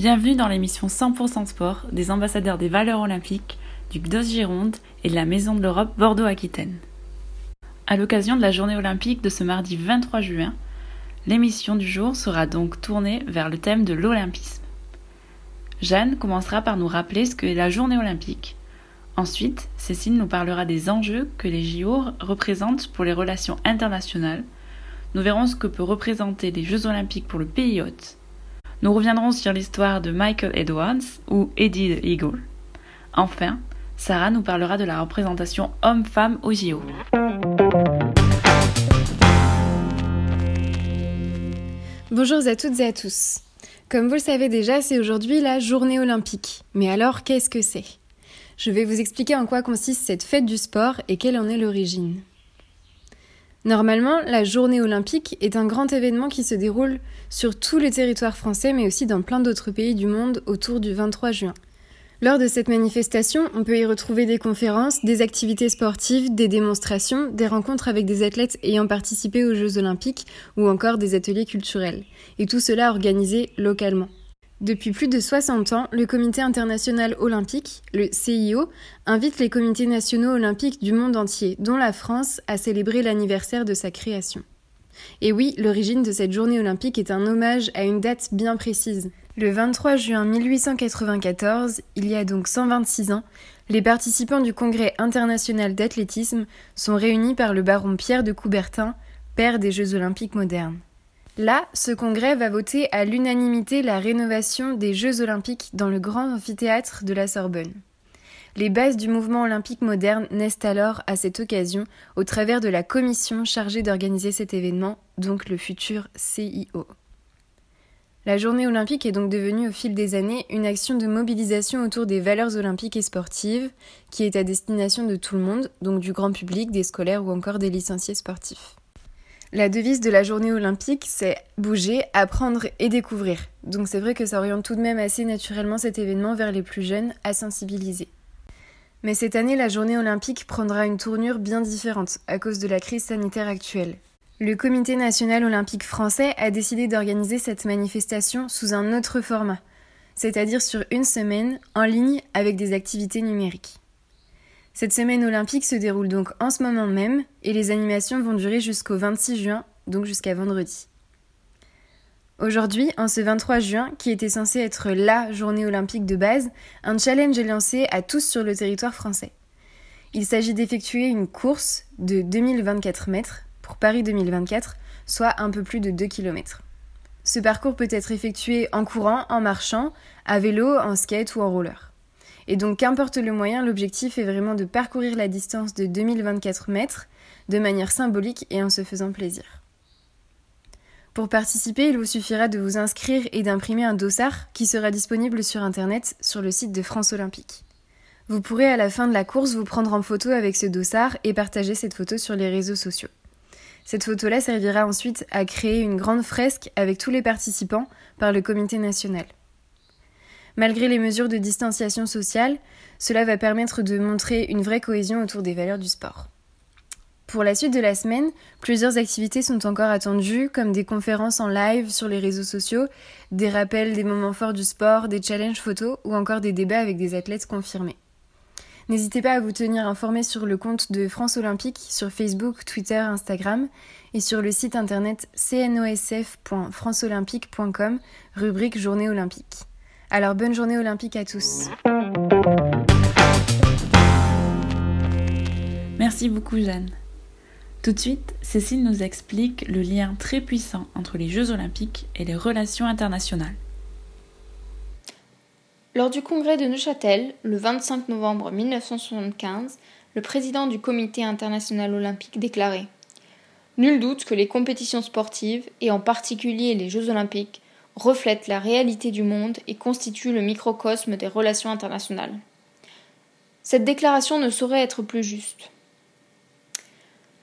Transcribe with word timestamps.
Bienvenue 0.00 0.34
dans 0.34 0.48
l'émission 0.48 0.86
100% 0.86 1.44
sport 1.44 1.84
des 1.92 2.10
ambassadeurs 2.10 2.56
des 2.56 2.70
valeurs 2.70 3.00
olympiques 3.00 3.58
du 3.90 3.98
GDOS 3.98 4.22
Gironde 4.22 4.76
et 5.04 5.10
de 5.10 5.14
la 5.14 5.26
Maison 5.26 5.54
de 5.54 5.60
l'Europe 5.60 5.92
Bordeaux-Aquitaine. 5.98 6.78
À 7.86 7.98
l'occasion 7.98 8.34
de 8.34 8.40
la 8.40 8.50
journée 8.50 8.76
olympique 8.76 9.20
de 9.20 9.28
ce 9.28 9.44
mardi 9.44 9.76
23 9.76 10.22
juin, 10.22 10.54
l'émission 11.26 11.76
du 11.76 11.86
jour 11.86 12.16
sera 12.16 12.46
donc 12.46 12.80
tournée 12.80 13.22
vers 13.26 13.50
le 13.50 13.58
thème 13.58 13.84
de 13.84 13.92
l'olympisme. 13.92 14.62
Jeanne 15.82 16.16
commencera 16.16 16.62
par 16.62 16.78
nous 16.78 16.88
rappeler 16.88 17.26
ce 17.26 17.36
qu'est 17.36 17.52
la 17.52 17.68
journée 17.68 17.98
olympique. 17.98 18.56
Ensuite, 19.18 19.68
Cécile 19.76 20.16
nous 20.16 20.26
parlera 20.26 20.64
des 20.64 20.88
enjeux 20.88 21.28
que 21.36 21.46
les 21.46 21.62
JO 21.62 22.04
représentent 22.20 22.88
pour 22.88 23.04
les 23.04 23.12
relations 23.12 23.58
internationales. 23.66 24.44
Nous 25.14 25.20
verrons 25.20 25.46
ce 25.46 25.56
que 25.56 25.66
peut 25.66 25.82
représenter 25.82 26.52
les 26.52 26.64
Jeux 26.64 26.86
olympiques 26.86 27.28
pour 27.28 27.38
le 27.38 27.44
pays 27.44 27.82
hôte 27.82 28.16
nous 28.82 28.94
reviendrons 28.94 29.32
sur 29.32 29.52
l'histoire 29.52 30.00
de 30.00 30.10
Michael 30.10 30.52
Edwards 30.54 31.20
ou 31.28 31.50
Eddie 31.56 31.96
the 31.96 32.04
Eagle. 32.04 32.40
Enfin, 33.12 33.58
Sarah 33.96 34.30
nous 34.30 34.42
parlera 34.42 34.78
de 34.78 34.84
la 34.84 35.00
représentation 35.00 35.70
homme-femme 35.82 36.38
au 36.42 36.52
JO. 36.52 36.82
Bonjour 42.10 42.46
à 42.46 42.56
toutes 42.56 42.80
et 42.80 42.86
à 42.86 42.92
tous. 42.92 43.40
Comme 43.88 44.08
vous 44.08 44.14
le 44.14 44.20
savez 44.20 44.48
déjà, 44.48 44.80
c'est 44.80 44.98
aujourd'hui 44.98 45.40
la 45.40 45.58
journée 45.58 46.00
olympique. 46.00 46.62
Mais 46.74 46.90
alors, 46.90 47.22
qu'est-ce 47.22 47.50
que 47.50 47.62
c'est? 47.62 47.84
Je 48.56 48.70
vais 48.70 48.84
vous 48.84 49.00
expliquer 49.00 49.36
en 49.36 49.46
quoi 49.46 49.62
consiste 49.62 50.02
cette 50.06 50.22
fête 50.22 50.46
du 50.46 50.56
sport 50.56 51.00
et 51.08 51.16
quelle 51.16 51.38
en 51.38 51.48
est 51.48 51.58
l'origine. 51.58 52.20
Normalement, 53.66 54.20
la 54.26 54.42
journée 54.42 54.80
olympique 54.80 55.36
est 55.42 55.54
un 55.54 55.66
grand 55.66 55.92
événement 55.92 56.28
qui 56.28 56.44
se 56.44 56.54
déroule 56.54 56.98
sur 57.28 57.58
tout 57.58 57.78
le 57.78 57.90
territoire 57.90 58.34
français, 58.34 58.72
mais 58.72 58.86
aussi 58.86 59.04
dans 59.04 59.20
plein 59.20 59.40
d'autres 59.40 59.70
pays 59.70 59.94
du 59.94 60.06
monde 60.06 60.42
autour 60.46 60.80
du 60.80 60.94
23 60.94 61.32
juin. 61.32 61.54
Lors 62.22 62.38
de 62.38 62.48
cette 62.48 62.68
manifestation, 62.68 63.42
on 63.54 63.64
peut 63.64 63.78
y 63.78 63.84
retrouver 63.84 64.24
des 64.24 64.38
conférences, 64.38 65.04
des 65.04 65.20
activités 65.20 65.68
sportives, 65.68 66.34
des 66.34 66.48
démonstrations, 66.48 67.30
des 67.30 67.46
rencontres 67.46 67.88
avec 67.88 68.06
des 68.06 68.22
athlètes 68.22 68.58
ayant 68.62 68.86
participé 68.86 69.44
aux 69.44 69.54
Jeux 69.54 69.76
olympiques 69.76 70.26
ou 70.56 70.66
encore 70.66 70.96
des 70.96 71.14
ateliers 71.14 71.46
culturels. 71.46 72.04
Et 72.38 72.46
tout 72.46 72.60
cela 72.60 72.90
organisé 72.90 73.50
localement. 73.58 74.08
Depuis 74.60 74.90
plus 74.90 75.08
de 75.08 75.20
60 75.20 75.72
ans, 75.72 75.88
le 75.90 76.04
Comité 76.04 76.42
international 76.42 77.16
olympique, 77.18 77.82
le 77.94 78.08
CIO, 78.12 78.68
invite 79.06 79.38
les 79.38 79.48
comités 79.48 79.86
nationaux 79.86 80.32
olympiques 80.32 80.82
du 80.82 80.92
monde 80.92 81.16
entier, 81.16 81.56
dont 81.58 81.78
la 81.78 81.94
France, 81.94 82.42
à 82.46 82.58
célébrer 82.58 83.02
l'anniversaire 83.02 83.64
de 83.64 83.72
sa 83.72 83.90
création. 83.90 84.42
Et 85.22 85.32
oui, 85.32 85.54
l'origine 85.56 86.02
de 86.02 86.12
cette 86.12 86.32
journée 86.32 86.60
olympique 86.60 86.98
est 86.98 87.10
un 87.10 87.26
hommage 87.26 87.70
à 87.72 87.84
une 87.84 88.02
date 88.02 88.28
bien 88.32 88.58
précise. 88.58 89.10
Le 89.38 89.50
23 89.50 89.96
juin 89.96 90.26
1894, 90.26 91.80
il 91.96 92.06
y 92.06 92.14
a 92.14 92.26
donc 92.26 92.46
126 92.46 93.12
ans, 93.12 93.22
les 93.70 93.80
participants 93.80 94.40
du 94.40 94.52
Congrès 94.52 94.94
international 94.98 95.74
d'athlétisme 95.74 96.44
sont 96.74 96.96
réunis 96.96 97.34
par 97.34 97.54
le 97.54 97.62
baron 97.62 97.96
Pierre 97.96 98.24
de 98.24 98.32
Coubertin, 98.32 98.94
père 99.36 99.58
des 99.58 99.72
Jeux 99.72 99.94
olympiques 99.94 100.34
modernes. 100.34 100.80
Là, 101.38 101.68
ce 101.72 101.92
congrès 101.92 102.34
va 102.34 102.50
voter 102.50 102.88
à 102.92 103.04
l'unanimité 103.04 103.82
la 103.82 103.98
rénovation 103.98 104.74
des 104.74 104.94
Jeux 104.94 105.20
olympiques 105.20 105.70
dans 105.72 105.88
le 105.88 106.00
grand 106.00 106.34
amphithéâtre 106.34 107.04
de 107.04 107.14
la 107.14 107.26
Sorbonne. 107.26 107.72
Les 108.56 108.68
bases 108.68 108.96
du 108.96 109.08
mouvement 109.08 109.44
olympique 109.44 109.80
moderne 109.80 110.26
naissent 110.32 110.64
alors 110.64 111.02
à 111.06 111.14
cette 111.14 111.38
occasion 111.38 111.84
au 112.16 112.24
travers 112.24 112.60
de 112.60 112.68
la 112.68 112.82
commission 112.82 113.44
chargée 113.44 113.82
d'organiser 113.82 114.32
cet 114.32 114.54
événement, 114.54 114.98
donc 115.18 115.48
le 115.48 115.56
futur 115.56 116.08
CIO. 116.16 116.86
La 118.26 118.36
journée 118.36 118.66
olympique 118.66 119.06
est 119.06 119.12
donc 119.12 119.30
devenue 119.30 119.68
au 119.68 119.72
fil 119.72 119.94
des 119.94 120.14
années 120.14 120.44
une 120.50 120.66
action 120.66 120.98
de 120.98 121.06
mobilisation 121.06 121.82
autour 121.82 122.06
des 122.06 122.20
valeurs 122.20 122.56
olympiques 122.56 122.96
et 122.96 123.02
sportives 123.02 123.70
qui 124.10 124.24
est 124.24 124.36
à 124.36 124.44
destination 124.44 125.06
de 125.06 125.16
tout 125.16 125.36
le 125.36 125.42
monde, 125.42 125.70
donc 125.80 126.00
du 126.00 126.12
grand 126.12 126.32
public, 126.32 126.70
des 126.70 126.82
scolaires 126.82 127.24
ou 127.24 127.30
encore 127.30 127.58
des 127.58 127.70
licenciés 127.70 128.14
sportifs. 128.14 128.79
La 129.52 129.68
devise 129.68 129.98
de 129.98 130.10
la 130.10 130.22
journée 130.22 130.52
olympique, 130.52 131.06
c'est 131.08 131.36
bouger, 131.58 132.04
apprendre 132.12 132.66
et 132.78 132.88
découvrir. 132.88 133.40
Donc 133.64 133.88
c'est 133.88 133.98
vrai 133.98 134.14
que 134.14 134.24
ça 134.24 134.38
oriente 134.38 134.64
tout 134.64 134.76
de 134.76 134.80
même 134.80 135.00
assez 135.00 135.24
naturellement 135.24 135.76
cet 135.76 135.98
événement 135.98 136.36
vers 136.36 136.52
les 136.52 136.62
plus 136.62 136.82
jeunes 136.82 137.14
à 137.24 137.32
sensibiliser. 137.32 138.06
Mais 139.02 139.14
cette 139.14 139.34
année, 139.34 139.56
la 139.56 139.68
journée 139.68 139.98
olympique 139.98 140.46
prendra 140.46 140.86
une 140.86 140.98
tournure 140.98 141.40
bien 141.40 141.62
différente 141.62 142.18
à 142.28 142.38
cause 142.38 142.60
de 142.60 142.68
la 142.68 142.78
crise 142.78 143.02
sanitaire 143.02 143.48
actuelle. 143.48 143.96
Le 144.38 144.54
Comité 144.54 144.94
national 144.94 145.42
olympique 145.42 145.84
français 145.84 146.32
a 146.36 146.52
décidé 146.52 146.86
d'organiser 146.86 147.40
cette 147.40 147.64
manifestation 147.64 148.48
sous 148.48 148.72
un 148.72 148.96
autre 148.96 149.20
format, 149.20 149.58
c'est-à-dire 150.14 150.62
sur 150.62 150.84
une 150.92 151.04
semaine 151.04 151.58
en 151.74 151.84
ligne 151.84 152.20
avec 152.34 152.54
des 152.54 152.72
activités 152.72 153.20
numériques. 153.20 153.79
Cette 154.72 154.92
semaine 154.92 155.24
olympique 155.24 155.64
se 155.64 155.74
déroule 155.74 156.08
donc 156.08 156.30
en 156.40 156.50
ce 156.50 156.62
moment 156.62 156.86
même 156.86 157.24
et 157.42 157.52
les 157.52 157.70
animations 157.70 158.22
vont 158.22 158.34
durer 158.34 158.60
jusqu'au 158.60 158.96
26 158.96 159.36
juin, 159.36 159.64
donc 159.86 160.04
jusqu'à 160.04 160.34
vendredi. 160.34 160.86
Aujourd'hui, 162.38 162.90
en 162.96 163.06
ce 163.06 163.20
23 163.20 163.58
juin, 163.58 163.90
qui 163.98 164.10
était 164.10 164.30
censé 164.30 164.60
être 164.60 164.90
LA 164.90 165.32
journée 165.32 165.66
olympique 165.66 166.06
de 166.06 166.16
base, 166.16 166.48
un 166.82 166.96
challenge 166.96 167.38
est 167.38 167.44
lancé 167.44 167.86
à 167.90 168.00
tous 168.00 168.26
sur 168.26 168.42
le 168.42 168.56
territoire 168.56 168.94
français. 168.94 169.32
Il 170.14 170.24
s'agit 170.24 170.54
d'effectuer 170.54 171.06
une 171.06 171.26
course 171.26 171.84
de 171.98 172.22
2024 172.22 173.10
mètres 173.10 173.42
pour 173.60 173.76
Paris 173.76 174.02
2024, 174.02 174.76
soit 175.04 175.34
un 175.38 175.50
peu 175.50 175.62
plus 175.62 175.80
de 175.80 175.90
2 175.90 176.06
km. 176.06 176.62
Ce 177.24 177.40
parcours 177.40 177.76
peut 177.76 177.88
être 177.90 178.10
effectué 178.10 178.68
en 178.72 178.86
courant, 178.86 179.26
en 179.28 179.42
marchant, 179.42 179.92
à 180.24 180.38
vélo, 180.38 180.78
en 180.78 180.96
skate 180.96 181.36
ou 181.36 181.42
en 181.42 181.50
roller. 181.50 181.89
Et 182.50 182.56
donc, 182.56 182.78
qu'importe 182.78 183.16
le 183.16 183.30
moyen, 183.30 183.64
l'objectif 183.64 184.18
est 184.18 184.24
vraiment 184.24 184.56
de 184.56 184.64
parcourir 184.64 185.16
la 185.16 185.28
distance 185.28 185.72
de 185.72 185.86
2024 185.86 186.68
mètres 186.68 187.06
de 187.48 187.60
manière 187.60 187.92
symbolique 187.92 188.44
et 188.50 188.60
en 188.60 188.68
se 188.68 188.82
faisant 188.82 189.12
plaisir. 189.12 189.44
Pour 191.14 191.28
participer, 191.28 191.90
il 191.90 191.96
vous 191.96 192.04
suffira 192.04 192.48
de 192.48 192.58
vous 192.58 192.76
inscrire 192.76 193.22
et 193.30 193.44
d'imprimer 193.44 193.84
un 193.84 193.94
dossard 193.94 194.52
qui 194.52 194.66
sera 194.66 194.90
disponible 194.90 195.44
sur 195.44 195.62
Internet 195.62 196.16
sur 196.20 196.42
le 196.42 196.50
site 196.50 196.72
de 196.72 196.82
France 196.82 197.12
Olympique. 197.12 197.62
Vous 198.26 198.40
pourrez 198.40 198.66
à 198.66 198.76
la 198.76 198.90
fin 198.90 199.06
de 199.06 199.14
la 199.14 199.22
course 199.22 199.54
vous 199.54 199.62
prendre 199.62 199.92
en 199.92 200.02
photo 200.02 200.30
avec 200.30 200.56
ce 200.56 200.66
dossard 200.66 201.16
et 201.22 201.32
partager 201.32 201.76
cette 201.76 201.94
photo 201.94 202.18
sur 202.18 202.34
les 202.34 202.50
réseaux 202.50 202.74
sociaux. 202.74 203.10
Cette 203.84 204.02
photo-là 204.02 204.40
servira 204.40 204.88
ensuite 204.88 205.24
à 205.30 205.44
créer 205.44 205.82
une 205.82 205.96
grande 205.96 206.24
fresque 206.24 206.72
avec 206.74 206.98
tous 206.98 207.12
les 207.12 207.22
participants 207.22 207.86
par 208.18 208.32
le 208.32 208.42
comité 208.42 208.78
national. 208.78 209.26
Malgré 210.60 210.88
les 210.88 210.98
mesures 210.98 211.30
de 211.30 211.38
distanciation 211.38 212.04
sociale, 212.04 212.58
cela 212.98 213.24
va 213.24 213.38
permettre 213.38 213.80
de 213.80 213.98
montrer 213.98 214.44
une 214.44 214.60
vraie 214.60 214.82
cohésion 214.82 215.22
autour 215.22 215.40
des 215.40 215.54
valeurs 215.54 215.78
du 215.78 215.88
sport. 215.88 216.28
Pour 217.26 217.44
la 217.44 217.54
suite 217.54 217.72
de 217.72 217.80
la 217.80 217.94
semaine, 217.94 218.30
plusieurs 218.60 218.98
activités 218.98 219.40
sont 219.40 219.64
encore 219.64 219.88
attendues, 219.88 220.50
comme 220.50 220.72
des 220.72 220.84
conférences 220.84 221.40
en 221.40 221.48
live 221.48 221.88
sur 221.88 222.08
les 222.08 222.18
réseaux 222.18 222.42
sociaux, 222.42 222.84
des 223.32 223.48
rappels 223.48 223.94
des 223.94 224.04
moments 224.04 224.34
forts 224.34 224.52
du 224.52 224.64
sport, 224.64 225.08
des 225.08 225.22
challenges 225.22 225.62
photos 225.62 225.96
ou 226.04 226.14
encore 226.14 226.42
des 226.42 226.52
débats 226.52 226.80
avec 226.80 226.98
des 226.98 227.14
athlètes 227.14 227.46
confirmés. 227.46 227.96
N'hésitez 228.90 229.22
pas 229.22 229.32
à 229.32 229.40
vous 229.40 229.52
tenir 229.52 229.86
informé 229.86 230.22
sur 230.22 230.44
le 230.44 230.58
compte 230.58 230.92
de 230.92 231.08
France 231.08 231.38
Olympique 231.38 231.78
sur 231.78 232.10
Facebook, 232.10 232.66
Twitter, 232.66 232.96
Instagram 232.96 233.70
et 234.12 234.20
sur 234.20 234.42
le 234.42 234.52
site 234.52 234.76
internet 234.76 235.26
cnosf.franceolympique.com, 235.34 237.98
rubrique 238.34 238.78
Journée 238.78 239.08
olympique. 239.08 239.69
Alors 240.12 240.34
bonne 240.34 240.52
journée 240.52 240.76
olympique 240.76 241.14
à 241.14 241.24
tous. 241.24 241.68
Merci 246.00 246.28
beaucoup 246.28 246.58
Jeanne. 246.58 246.90
Tout 247.82 247.92
de 247.92 247.98
suite, 247.98 248.34
Cécile 248.42 248.82
nous 248.82 249.04
explique 249.04 249.68
le 249.68 249.82
lien 249.82 250.16
très 250.18 250.40
puissant 250.40 250.88
entre 250.96 251.16
les 251.16 251.28
Jeux 251.28 251.52
olympiques 251.52 252.08
et 252.16 252.24
les 252.24 252.34
relations 252.34 252.86
internationales. 252.86 253.54
Lors 255.94 256.10
du 256.10 256.22
congrès 256.22 256.56
de 256.56 256.66
Neuchâtel, 256.66 257.32
le 257.44 257.56
25 257.56 258.08
novembre 258.08 258.50
1975, 258.50 259.78
le 260.16 260.22
président 260.22 260.66
du 260.66 260.80
Comité 260.80 261.22
international 261.22 261.94
olympique 261.94 262.40
déclarait 262.40 262.88
Nul 263.78 264.00
doute 264.00 264.24
que 264.24 264.34
les 264.34 264.48
compétitions 264.48 265.02
sportives, 265.02 265.70
et 265.80 265.92
en 265.92 266.00
particulier 266.00 266.74
les 266.74 266.90
Jeux 266.90 267.10
olympiques, 267.10 267.62
reflète 267.96 268.46
la 268.46 268.58
réalité 268.58 269.10
du 269.10 269.22
monde 269.22 269.58
et 269.66 269.74
constitue 269.74 270.32
le 270.32 270.40
microcosme 270.40 271.16
des 271.16 271.28
relations 271.28 271.70
internationales. 271.70 272.34
Cette 273.62 273.84
déclaration 273.84 274.38
ne 274.38 274.50
saurait 274.50 274.82
être 274.82 275.02
plus 275.02 275.22
juste. 275.22 275.70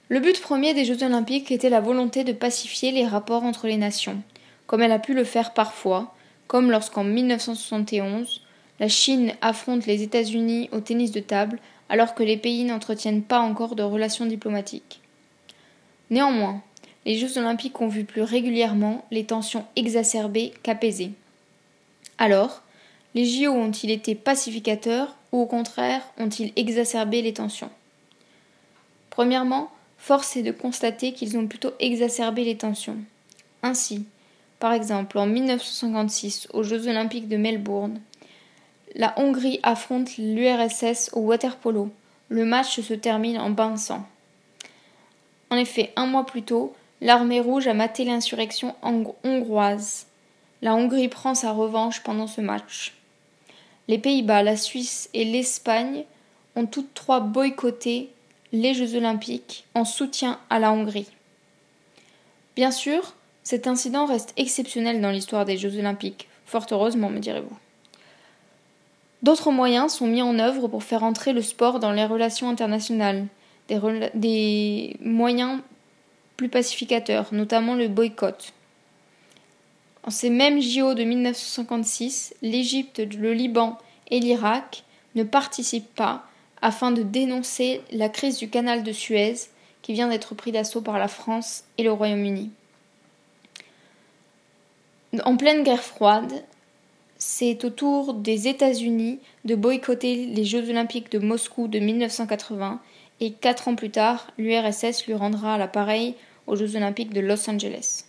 Le 0.10 0.20
but 0.20 0.42
premier 0.42 0.74
des 0.74 0.86
Jeux 0.86 1.04
olympiques 1.04 1.52
était 1.52 1.70
la 1.70 1.82
volonté 1.82 2.24
de 2.24 2.32
pacifier 2.32 2.92
les 2.92 3.06
rapports 3.06 3.44
entre 3.44 3.68
les 3.68 3.78
nations, 3.78 4.22
comme 4.66 4.82
elle 4.82 4.92
a 4.92 5.00
pu 5.00 5.14
le 5.14 5.24
faire 5.24 5.54
parfois, 5.54 6.14
comme 6.48 6.72
lorsqu'en 6.72 7.04
1971, 7.04 8.42
la 8.80 8.88
Chine 8.88 9.34
affronte 9.42 9.86
les 9.86 10.04
États-Unis 10.04 10.70
au 10.72 10.80
tennis 10.80 11.12
de 11.12 11.20
table 11.20 11.60
alors 11.90 12.16
que 12.16 12.24
les 12.24 12.38
pays 12.38 12.64
n'entretiennent 12.64 13.24
pas 13.24 13.40
encore 13.40 13.76
de 13.76 13.84
relations 13.84 14.26
diplomatiques. 14.26 15.02
Néanmoins, 16.10 16.62
les 17.08 17.18
Jeux 17.18 17.38
olympiques 17.38 17.80
ont 17.80 17.88
vu 17.88 18.04
plus 18.04 18.22
régulièrement 18.22 19.06
les 19.12 19.24
tensions 19.24 19.66
exacerbées 19.78 20.52
qu'apaisées. 20.62 21.14
Alors, 22.18 22.64
les 23.16 23.24
JO 23.24 23.54
ont-ils 23.54 23.92
été 23.92 24.14
pacificateurs 24.14 25.16
ou 25.32 25.40
au 25.40 25.46
contraire 25.46 26.02
ont-ils 26.18 26.52
exacerbé 26.58 27.22
les 27.22 27.34
tensions? 27.34 27.70
Premièrement, 29.10 29.72
force 29.98 30.36
est 30.36 30.44
de 30.44 30.52
constater 30.52 31.14
qu'ils 31.14 31.38
ont 31.38 31.48
plutôt 31.48 31.72
exacerbé 31.80 32.44
les 32.44 32.58
tensions. 32.58 32.98
Ainsi, 33.64 34.06
par 34.60 34.74
exemple, 34.74 35.18
en 35.18 35.28
1956, 35.28 36.50
aux 36.52 36.64
Jeux 36.64 36.90
olympiques 36.90 37.30
de 37.30 37.38
Melbourne, 37.38 38.02
la 38.96 39.18
Hongrie 39.18 39.62
affronte 39.64 40.18
l'URSS 40.18 41.12
au 41.14 41.22
waterpolo. 41.22 41.90
Le 42.28 42.44
match 42.44 42.82
se 42.82 42.94
termine 42.94 43.40
en 43.40 43.50
bain 43.50 43.72
de 43.72 43.78
sang. 43.78 44.06
En 45.50 45.56
effet, 45.56 45.94
un 45.96 46.06
mois 46.06 46.26
plus 46.26 46.44
tôt, 46.44 46.76
l'armée 47.02 47.40
rouge 47.40 47.68
a 47.68 47.74
maté 47.74 48.06
l'insurrection 48.06 48.76
hongroise. 49.24 50.08
La 50.62 50.74
Hongrie 50.74 51.08
prend 51.08 51.36
sa 51.36 51.52
revanche 51.52 52.02
pendant 52.04 52.28
ce 52.28 52.42
match. 52.42 52.94
Les 53.88 53.98
Pays-Bas, 53.98 54.44
la 54.44 54.58
Suisse 54.58 55.10
et 55.14 55.24
l'Espagne 55.24 56.04
ont 56.56 56.66
toutes 56.66 56.94
trois 56.94 57.20
boycotté 57.20 58.10
les 58.52 58.74
Jeux 58.74 58.96
olympiques 58.96 59.66
en 59.76 59.86
soutien 59.86 60.40
à 60.50 60.60
la 60.60 60.72
Hongrie. 60.72 61.10
Bien 62.56 62.72
sûr, 62.72 63.14
cet 63.44 63.68
incident 63.68 64.06
reste 64.06 64.34
exceptionnel 64.36 65.00
dans 65.00 65.12
l'histoire 65.12 65.46
des 65.46 65.58
Jeux 65.58 65.78
olympiques, 65.78 66.28
fort 66.46 66.66
heureusement, 66.72 67.10
me 67.10 67.20
direz-vous. 67.20 67.58
D'autres 69.24 69.52
moyens 69.52 69.94
sont 69.94 70.08
mis 70.08 70.22
en 70.22 70.38
œuvre 70.40 70.68
pour 70.68 70.84
faire 70.84 71.04
entrer 71.04 71.34
le 71.34 71.42
sport 71.42 71.80
dans 71.80 71.92
les 71.92 72.06
relations 72.06 72.50
internationales, 72.50 73.28
des, 73.68 74.98
moyens 75.02 75.60
plus 76.38 76.50
pacificateurs, 76.50 77.34
notamment 77.34 77.74
le 77.74 77.88
boycott. 77.88 78.54
En 80.04 80.12
ces 80.12 80.30
mêmes 80.30 80.62
JO 80.62 80.94
de 80.94 81.04
1956, 81.04 82.36
l'Égypte, 82.42 83.00
le 83.00 83.34
Liban 83.34 83.78
et 84.10 84.20
l'Irak 84.20 84.84
ne 85.16 85.24
participent 85.24 85.94
pas 85.96 86.24
afin 86.62 86.92
de 86.92 87.04
dénoncer 87.04 87.82
la 87.92 88.08
crise 88.08 88.38
du 88.38 88.50
canal 88.50 88.84
de 88.84 88.92
Suez 88.92 89.36
qui 89.82 89.94
vient 89.94 90.08
d'être 90.08 90.36
pris 90.36 90.52
d'assaut 90.52 90.82
par 90.82 91.00
la 91.00 91.08
France 91.08 91.64
et 91.78 91.84
le 91.84 91.92
Royaume-Uni. 91.92 92.52
En 95.24 95.38
pleine 95.38 95.64
guerre 95.64 95.84
froide, 95.84 96.44
c'est 97.18 97.66
au 97.66 97.70
tour 97.70 98.14
des 98.14 98.48
États-Unis 98.48 99.20
de 99.46 99.56
boycotter 99.56 100.28
les 100.28 100.46
Jeux 100.46 100.70
olympiques 100.70 101.12
de 101.12 101.20
Moscou 101.20 101.68
de 101.68 101.80
1980 101.80 102.80
et 103.20 103.32
quatre 103.32 103.68
ans 103.68 103.76
plus 103.76 103.90
tard, 103.90 104.28
l'URSS 104.38 105.06
lui 105.08 105.14
rendra 105.14 105.58
l'appareil 105.58 106.16
aux 106.48 106.56
Jeux 106.56 106.76
olympiques 106.76 107.14
de 107.14 107.22
Los 107.22 107.50
Angeles. 107.50 108.06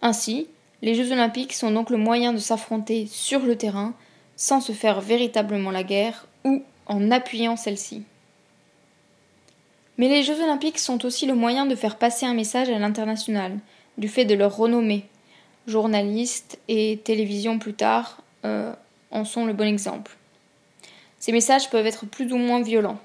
Ainsi, 0.00 0.46
les 0.82 0.94
Jeux 0.94 1.12
olympiques 1.12 1.52
sont 1.52 1.70
donc 1.70 1.90
le 1.90 1.96
moyen 1.96 2.32
de 2.32 2.38
s'affronter 2.38 3.06
sur 3.06 3.40
le 3.40 3.56
terrain 3.56 3.94
sans 4.36 4.60
se 4.60 4.72
faire 4.72 5.00
véritablement 5.00 5.70
la 5.70 5.82
guerre 5.82 6.26
ou 6.44 6.62
en 6.86 7.10
appuyant 7.10 7.56
celle-ci. 7.56 8.02
Mais 9.96 10.08
les 10.08 10.22
Jeux 10.22 10.42
olympiques 10.42 10.78
sont 10.78 11.04
aussi 11.04 11.26
le 11.26 11.34
moyen 11.34 11.66
de 11.66 11.76
faire 11.76 11.96
passer 11.96 12.26
un 12.26 12.34
message 12.34 12.68
à 12.68 12.78
l'international, 12.78 13.58
du 13.96 14.08
fait 14.08 14.24
de 14.24 14.34
leur 14.34 14.56
renommée. 14.56 15.04
Journalistes 15.66 16.58
et 16.68 17.00
télévision 17.04 17.58
plus 17.58 17.74
tard 17.74 18.22
euh, 18.44 18.72
en 19.10 19.24
sont 19.24 19.46
le 19.46 19.52
bon 19.52 19.66
exemple. 19.66 20.16
Ces 21.18 21.32
messages 21.32 21.70
peuvent 21.70 21.86
être 21.86 22.06
plus 22.06 22.32
ou 22.32 22.36
moins 22.36 22.60
violents. 22.60 22.98